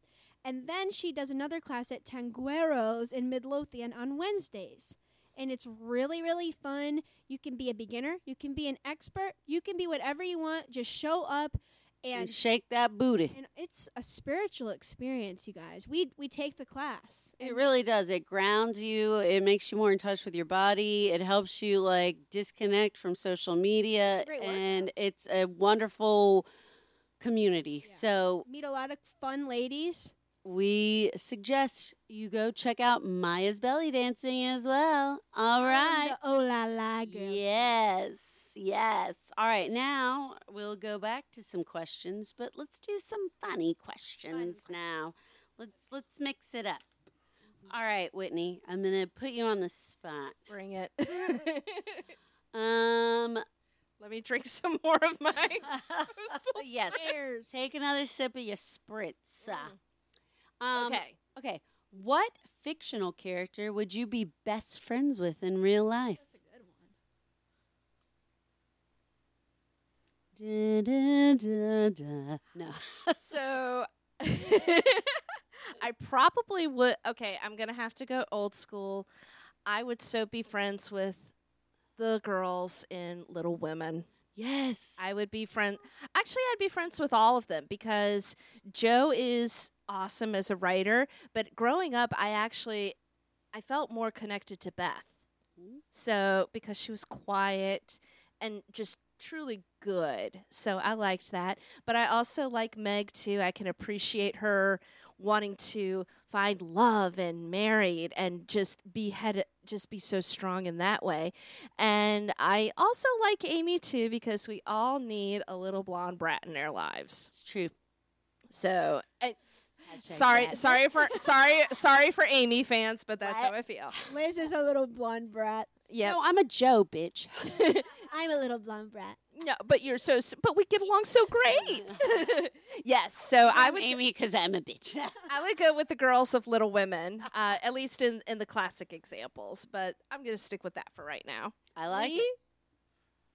[0.46, 4.96] and then she does another class at Tangueros in Midlothian on Wednesdays.
[5.36, 7.02] And it's really really fun.
[7.28, 10.38] You can be a beginner, you can be an expert, you can be whatever you
[10.40, 10.70] want.
[10.70, 11.58] Just show up,
[12.04, 13.32] And and shake that booty.
[13.36, 15.88] and it's a spiritual experience, you guys.
[15.88, 17.34] We we take the class.
[17.40, 18.10] It really does.
[18.12, 19.16] It grounds you.
[19.18, 21.10] It makes you more in touch with your body.
[21.10, 26.46] It helps you like disconnect from social media, It's and it's a wonderful
[27.20, 27.86] community.
[27.88, 27.96] Yeah.
[27.96, 30.14] So meet a lot of fun ladies.
[30.44, 35.20] We suggest you go check out Maya's belly dancing as well.
[35.36, 36.10] All right.
[36.10, 37.22] I'm the oh la la girl.
[37.32, 38.12] Yes,
[38.54, 39.14] yes.
[39.38, 44.34] All right, now we'll go back to some questions, but let's do some funny questions
[44.34, 44.64] questions.
[44.70, 45.14] now.
[45.58, 46.82] Let's let's mix it up.
[47.74, 50.34] All right, Whitney, I'm gonna put you on the spot.
[50.48, 50.92] Bring it.
[52.56, 53.40] Um,
[54.00, 55.34] Let me drink some more of my.
[56.64, 56.94] Yes.
[57.10, 57.50] Cheers.
[57.50, 59.14] Take another sip of your spritz.
[59.50, 59.56] Mm.
[60.64, 61.16] Um, okay.
[61.38, 61.62] Okay.
[61.92, 62.32] What
[62.64, 66.18] fictional character would you be best friends with in real life?
[66.20, 66.66] That's a good
[70.82, 71.36] one.
[71.36, 72.38] Da, da, da.
[72.56, 72.70] No.
[73.18, 73.86] So
[75.82, 76.96] I probably would.
[77.06, 79.08] Okay, I'm gonna have to go old school.
[79.66, 81.18] I would so be friends with
[81.98, 84.06] the girls in Little Women.
[84.36, 84.96] Yes.
[85.00, 85.78] I would be friend.
[86.16, 88.36] Actually, I'd be friends with all of them because
[88.72, 91.08] Jo is awesome as a writer.
[91.34, 92.96] But growing up, I actually
[93.54, 95.04] I felt more connected to Beth.
[95.92, 98.00] So because she was quiet
[98.42, 101.60] and just truly good, so I liked that.
[101.86, 103.40] But I also like Meg too.
[103.40, 104.80] I can appreciate her
[105.20, 110.78] wanting to find love and married and just be head just be so strong in
[110.78, 111.34] that way.
[111.78, 116.56] And I also like Amy too because we all need a little blonde brat in
[116.58, 117.28] our lives.
[117.30, 117.70] it's true.
[118.50, 119.02] So
[119.98, 120.58] sorry, that.
[120.58, 123.52] sorry for sorry, sorry for Amy fans, but that's What?
[123.52, 123.92] how I feel.
[124.14, 125.68] Liz is a little blonde brat.
[125.90, 127.28] Yeah, No, I'm a Jo, bitch.
[128.14, 129.18] I'm a little blonde brat.
[129.38, 131.94] No, but you're so, but we get along so great.
[132.86, 134.98] yes, so I I'm would, Amy because I'm a bitch.
[135.30, 138.46] I would go with the girls of Little Women, uh, at least in in the
[138.46, 139.66] classic examples.
[139.72, 141.54] But I'm gonna stick with that for right now.
[141.76, 142.18] I like Lee?
[142.18, 142.38] it.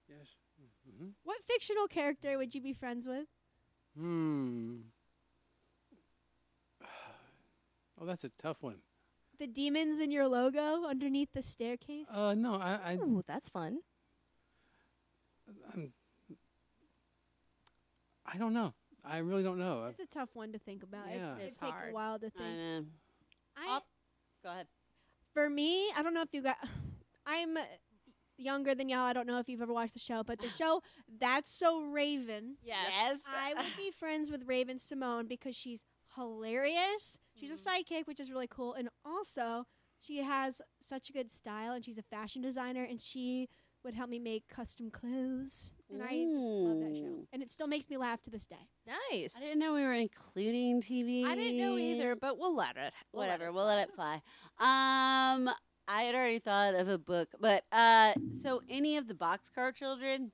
[0.09, 0.35] Yes.
[0.97, 3.27] hmm What fictional character would you be friends with?
[3.97, 4.77] Hmm.
[8.01, 8.77] Oh, that's a tough one.
[9.39, 12.05] The demons in your logo underneath the staircase?
[12.09, 13.79] Uh, no, I, I, Ooh, that's fun.
[15.73, 15.93] I'm,
[18.25, 18.73] I don't know.
[19.03, 19.85] I really don't know.
[19.89, 21.07] It's a tough one to think about.
[21.07, 21.35] It- Yeah.
[21.35, 21.91] It'd It's take hard.
[21.91, 22.57] a while to I think.
[22.57, 22.85] know.
[23.57, 23.87] I, Up.
[24.43, 24.67] Go ahead.
[25.33, 26.57] for me, I don't know if you got.
[27.25, 27.57] I'm
[28.37, 29.01] younger than y'all.
[29.01, 30.81] I don't know if you've ever watched the show, but the show
[31.19, 32.57] That's So Raven.
[32.63, 33.23] Yes.
[33.27, 35.83] I would be friends with Raven-Symoné because she's
[36.15, 37.17] hilarious.
[37.35, 37.93] She's a mm-hmm.
[37.93, 39.65] sidekick, which is really cool, and also
[40.01, 43.49] she has such a good style, and she's a fashion designer, and she
[43.83, 47.67] would help me make custom clothes, and I just love that show, and it still
[47.67, 48.67] makes me laugh to this day.
[49.11, 49.35] Nice.
[49.37, 51.25] I didn't know we were including TV.
[51.25, 52.93] I didn't know either, but we'll let it.
[53.13, 53.45] We'll let Whatever.
[53.45, 54.15] it we'll let it fly.
[54.59, 55.49] Um,
[55.87, 60.31] I had already thought of a book, but uh, so any of the Boxcar Children.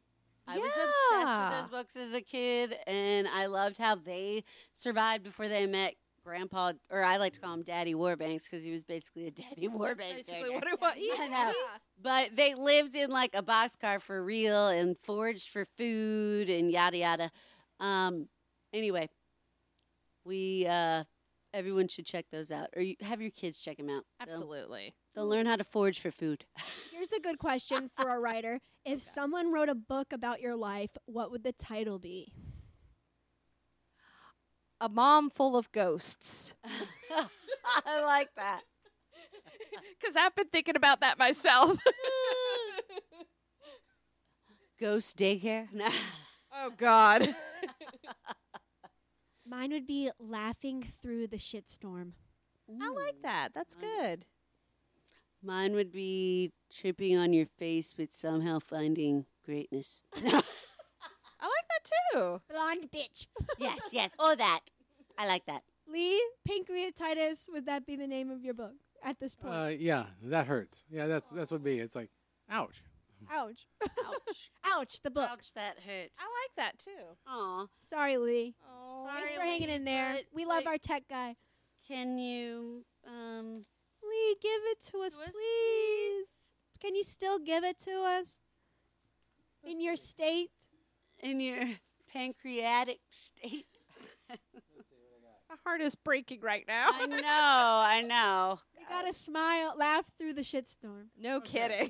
[0.47, 4.43] I was obsessed with those books as a kid, and I loved how they
[4.73, 8.71] survived before they met Grandpa, or I like to call him Daddy Warbanks because he
[8.71, 9.97] was basically a Daddy Warbanks.
[9.97, 10.75] Basically, character.
[10.79, 11.19] what it was.
[11.19, 11.53] I know.
[12.01, 16.97] But they lived in like a boxcar for real and foraged for food and yada
[16.97, 17.31] yada.
[17.79, 18.27] Um,
[18.73, 19.09] anyway,
[20.23, 21.05] we uh,
[21.53, 24.03] everyone should check those out, or you, have your kids check them out.
[24.19, 24.93] They'll- Absolutely.
[25.15, 26.45] they'll learn how to forage for food.
[26.91, 30.91] Here's a good question for a writer: If someone wrote a book about your life,
[31.05, 32.33] what would the title be?
[34.81, 36.53] A mom full of ghosts.
[37.85, 38.61] I like that.
[39.99, 41.79] Because I've been thinking about that myself.
[44.79, 45.67] Ghost daycare.
[45.73, 45.87] No.
[46.53, 47.33] oh God.
[49.47, 52.11] Mine would be laughing through the shitstorm.
[52.81, 53.49] I like that.
[53.53, 54.25] That's good.
[55.43, 59.99] Mine would be tripping on your face, but somehow finding greatness.
[60.15, 60.43] I like
[61.69, 62.41] that too.
[62.49, 63.27] Blonde bitch.
[63.59, 64.61] yes, yes, or that.
[65.17, 65.63] I like that.
[65.87, 67.51] Lee, pancreatitis.
[67.51, 68.73] Would that be the name of your book
[69.05, 69.53] at this point?
[69.53, 70.83] Uh, yeah, that hurts.
[70.91, 71.79] Yeah, that's that's what be.
[71.79, 72.09] It's like,
[72.49, 72.83] ouch.
[73.31, 73.65] Ouch.
[73.81, 74.51] Ouch.
[74.65, 74.99] Ouch.
[75.01, 75.29] The book.
[75.31, 76.11] Ouch, that hurt.
[76.19, 77.15] I like that too.
[77.27, 77.65] Aw.
[77.89, 78.55] Sorry, Lee.
[78.69, 80.13] Oh, Thanks Sorry, for hanging in there.
[80.15, 81.35] but, We love like, our tech guy.
[81.87, 83.61] Can you, um,
[84.03, 86.27] Lee, give it to us, To us, please.
[86.81, 88.39] Can you still give it to us?
[89.63, 90.49] In your state?
[91.21, 91.63] in your
[92.13, 93.74] pancreatic state?
[95.65, 96.89] My heart is breaking right now.
[96.93, 98.59] I know, I know.
[98.79, 101.05] You gotta smile, laugh through the shitstorm.
[101.19, 101.89] no kidding.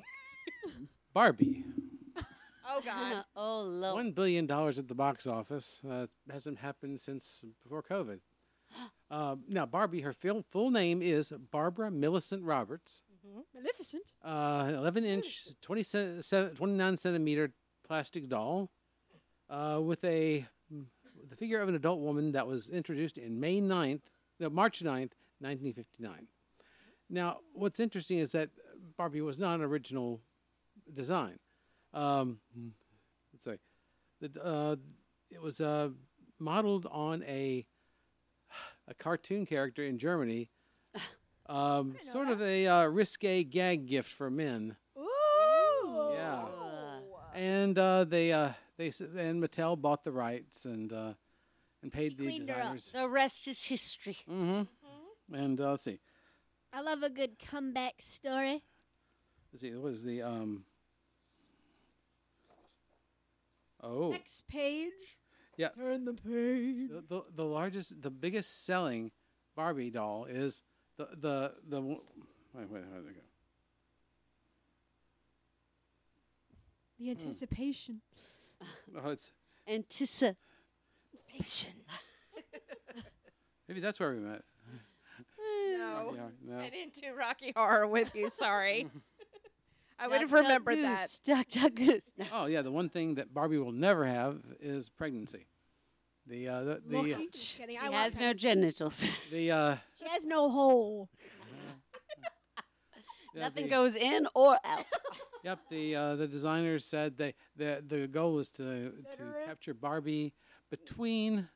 [1.12, 1.64] Barbie.
[2.68, 3.22] Oh God.
[3.36, 3.94] oh, Lord.
[3.94, 5.80] One billion dollars at the box office.
[5.88, 8.18] Uh, hasn't happened since before COVID.
[9.08, 13.04] Uh, now, Barbie, her full, full name is Barbara Millicent Roberts.
[13.54, 14.14] Maleficent.
[14.24, 17.52] Uh, 11 inch, 20 ce- se- 29 centimeter
[17.86, 18.68] plastic doll
[19.48, 20.44] uh, with a
[21.28, 24.02] the figure of an adult woman that was introduced in May 9th,
[24.40, 26.26] no, March 9th, 1959.
[27.08, 28.50] Now, what's interesting is that
[28.96, 30.20] Barbie was not an original
[30.92, 31.38] design.
[31.94, 32.38] Um,
[33.32, 33.58] let's say,
[34.20, 34.76] the, uh,
[35.30, 35.90] it was uh,
[36.38, 37.66] modeled on a
[38.88, 40.50] a cartoon character in Germany.
[41.48, 46.10] Um, sort of a uh, risque gag gift for men, Ooh.
[46.12, 46.44] Yeah.
[47.36, 51.14] And uh, they uh, they and Mattel bought the rights and uh,
[51.82, 52.74] and paid the cleaned her up.
[52.74, 52.92] designers.
[52.92, 54.18] the rest is history.
[54.30, 55.34] Mm-hmm.
[55.34, 55.98] And uh, let's see,
[56.72, 58.62] I love a good comeback story.
[59.52, 60.64] let's see, what was the um,
[63.82, 64.92] Oh, Next page.
[65.56, 65.68] Yeah.
[65.68, 66.90] Turn the page.
[66.90, 69.10] the, the the largest, the biggest selling
[69.54, 70.62] Barbie doll is
[70.96, 71.80] the the the.
[71.80, 73.20] Wait, wait, how did it go?
[76.98, 78.00] The anticipation.
[79.04, 79.30] Oh, it's
[79.68, 80.36] Anticipation.
[83.68, 84.42] maybe that's where we met.
[85.78, 86.02] No.
[86.14, 86.58] Yeah, no.
[86.58, 88.30] I didn't do Rocky Horror with you.
[88.30, 88.88] Sorry.
[89.98, 91.00] I would have Duck, duck, remembered that.
[91.02, 92.12] goose, Duck, duck, goose.
[92.16, 92.24] No.
[92.32, 95.46] Oh yeah, the one thing that Barbie will never have is pregnancy.
[96.26, 97.76] The uh, the the, Look, I'm just kidding.
[97.76, 99.04] She I has no genitals.
[99.30, 101.08] the uh, She has no hole.
[103.34, 104.84] Nothing the- goes in or out.
[105.46, 109.74] Yep, the uh, the designers said they the the goal was to to Better- capture
[109.74, 110.34] Barbie
[110.70, 111.48] between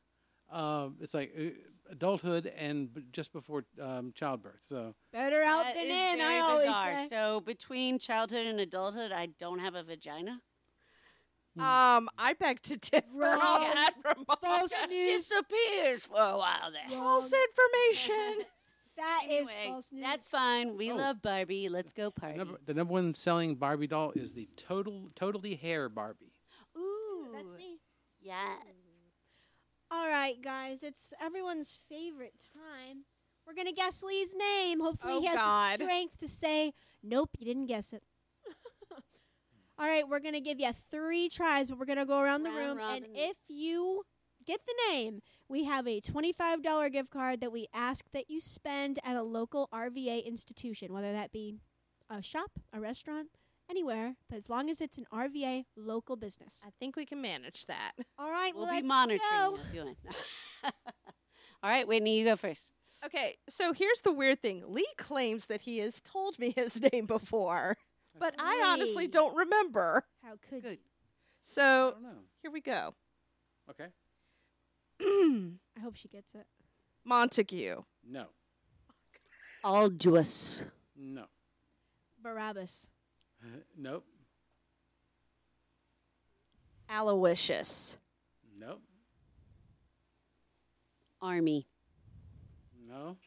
[0.49, 1.43] uh, it's like uh,
[1.91, 4.59] adulthood and b- just before um, childbirth.
[4.61, 6.97] So Better out That than is in, I always bizarre.
[6.99, 7.07] say.
[7.09, 10.41] So between childhood and adulthood, I don't have a vagina.
[11.59, 13.41] Um, I beg to differ Wrong.
[13.41, 14.39] on that remark.
[14.41, 15.27] False Just news.
[15.27, 16.87] disappears for a while there.
[16.97, 18.45] False information.
[19.01, 20.03] That is Anyway, false news.
[20.03, 20.77] that's fine.
[20.77, 20.95] We Oh.
[20.95, 21.69] love Barbie.
[21.69, 22.37] Let's go the party.
[22.37, 26.33] number, the number one selling Barbie doll is the total totally hair Barbie.
[26.77, 27.79] Ooh, That's me.
[28.21, 28.59] yes.
[28.63, 29.91] Mm.
[29.93, 33.05] All right, guys, it's everyone's favorite time.
[33.45, 34.79] We're gonna guess Lee's name.
[34.79, 35.79] Hopefully, Oh, he has God.
[35.79, 38.03] the strength to say, "Nope, you didn't guess it."
[39.79, 42.77] All right, we're gonna give you three tries, but we're gonna go around the Round
[42.77, 44.05] room, and if you
[44.45, 48.39] get the name, we have a twenty-five dollar gift card that we ask that you
[48.39, 51.55] spend at a local RVA institution, whether that be
[52.09, 53.27] a shop, a restaurant,
[53.69, 56.61] anywhere, but as long as it's an RVA local business.
[56.65, 57.93] I think we can manage that.
[58.19, 59.51] All right, We'll let's be monitoring go.
[59.51, 59.97] you if you want.
[61.63, 62.71] All right, Whitney, you go first.
[63.05, 64.63] Okay, so here's the weird thing.
[64.67, 67.77] Lee claims that he has told me his name before,
[68.19, 70.05] but I honestly don't remember.
[70.23, 70.71] How could Good.
[70.73, 70.77] you?
[71.41, 71.95] So
[72.41, 72.93] here we go.
[73.69, 73.87] Okay,
[75.03, 76.45] I hope she gets it.
[77.03, 77.81] Montague.
[78.07, 78.25] no,
[79.63, 80.63] Aldous.
[80.95, 81.25] no,
[82.21, 82.87] Barabbas.
[83.77, 84.05] nope,
[86.89, 87.97] Aloysius.
[88.57, 88.81] nope,
[91.21, 91.67] Army.
[92.87, 93.17] no,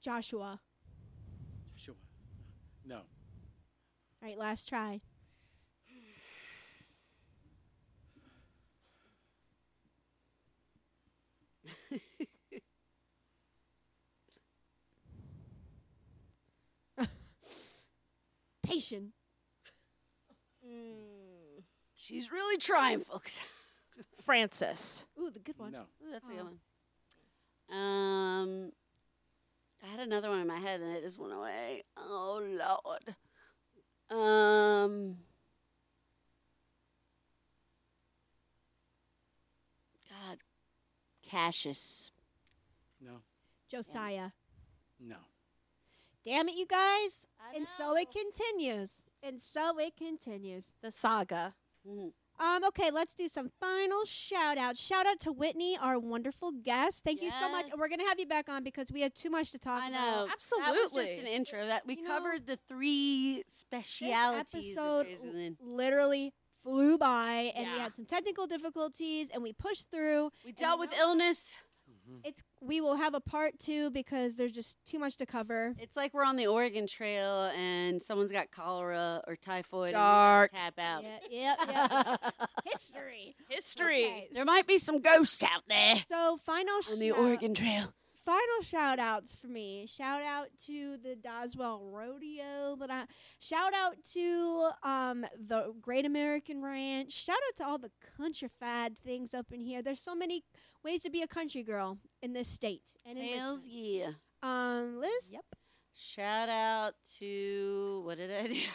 [0.00, 0.60] Joshua.
[1.76, 1.94] Joshua,
[2.86, 3.02] no, All
[4.22, 5.00] right, last try.
[18.62, 19.12] Patient.
[21.94, 23.40] She's really trying, folks.
[24.24, 25.06] Francis.
[25.18, 25.72] Ooh, the good one.
[25.72, 25.80] no.
[25.80, 26.58] Ooh, that's a good one.
[27.68, 28.72] Um,
[29.82, 31.82] I had another one in my head and it just went away.
[31.96, 33.16] Oh Lord.
[34.08, 35.16] Um.
[40.08, 40.38] God.
[41.28, 42.12] Cassius.
[43.00, 43.20] No,
[43.68, 44.30] Josiah.
[45.00, 45.16] no.
[46.24, 47.28] Damn it, you guys.
[47.40, 49.04] I And so it continues.
[49.22, 50.72] And so it continues.
[50.82, 51.54] The saga.
[51.86, 52.12] Mhm.
[52.38, 54.80] Um, okay, let's do some final shout outs.
[54.80, 57.04] Shout out to Whitney, our wonderful guest.
[57.04, 57.68] Thank you so much.
[57.68, 57.76] Yes.
[57.78, 60.00] We're gonna have you back on because we have too much to talk I about.
[60.00, 60.26] know.
[60.26, 61.04] That was Absolutely.
[61.06, 61.66] just an intro.
[61.66, 64.76] That we You know, covered the three This specialities.
[64.76, 66.34] of episode hers and literally
[66.66, 70.30] flew by and we had some technical difficulties and we pushed through.
[70.44, 71.56] we dealt with now- illness.
[71.88, 72.18] Mm-hmm.
[72.24, 75.72] It's we will have a part two because there's just too much to cover.
[75.78, 80.50] It's like we're on the Oregon Trail and someone's got cholera or typhoid Dark.
[80.52, 81.04] and we just tap out.
[81.30, 82.30] Yeah, yeah, yeah.
[82.64, 83.36] History.
[83.48, 84.04] History.
[84.04, 87.92] Okay, There might be some ghosts out there So final on the Oregon Trail.
[88.26, 89.86] Final shout outs for me.
[89.86, 93.04] Shout out to the Doswell Rodeo that I
[93.38, 97.12] shout out to um the Great American Ranch.
[97.12, 99.80] Shout out to all the countrified things up in here.
[99.80, 100.42] There's so many
[100.84, 102.90] ways to be a country girl in this state.
[103.06, 104.10] And in Hells yeah.
[104.42, 105.10] Um Liz.
[105.30, 105.44] Yep.
[105.94, 108.60] Shout out to what did I do?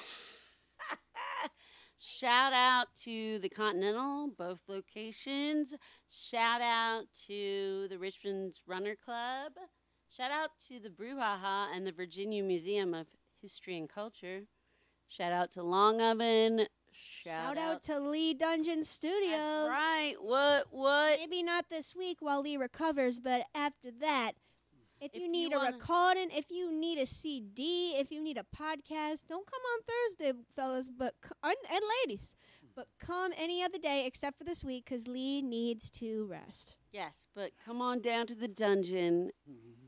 [2.03, 5.75] Shout out to the Continental, both locations.
[6.09, 9.51] Shout out to the Richmond's Runner Club.
[10.09, 13.05] Shout out to the Brouhaha and the Virginia Museum of
[13.39, 14.45] History and Culture.
[15.09, 16.65] Shout out to Longoven.
[16.91, 19.37] Shout, Shout, out to Lee Dungeon Studios.
[19.37, 20.15] That's right.
[20.19, 20.65] What?
[20.71, 21.19] What?
[21.19, 24.31] Maybe not this week while Lee recovers, but after that,
[25.01, 28.37] if, If you you need a recording, if you need a CD, if you need
[28.37, 32.35] a podcast, don't come on Thursday, fellas, but c- and, and ladies,
[32.75, 36.77] but come any other day except for this week because Lee needs to rest.
[36.91, 39.31] Yes, but come on down to the dungeon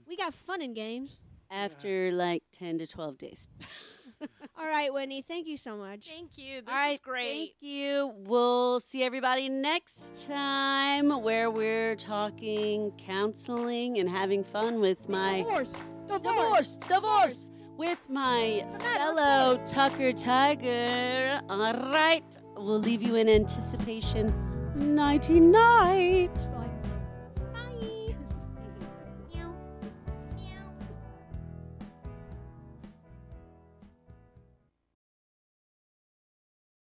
[0.07, 1.19] We got fun and games.
[1.51, 3.47] after like 10 to 12 days.
[4.55, 6.07] All right, Whitney, thank you so much.
[6.07, 6.61] Thank you.
[6.61, 7.27] This All right, is great.
[7.27, 8.13] Thank you.
[8.17, 15.73] We'll see everybody next time where we're talking counseling and having fun with my Divorce.
[16.07, 21.41] divorce, divorce with my fellow Tucker Tiger.
[21.49, 22.23] All right,
[22.55, 24.31] we'll leave you in anticipation.
[24.75, 26.47] Nighty night.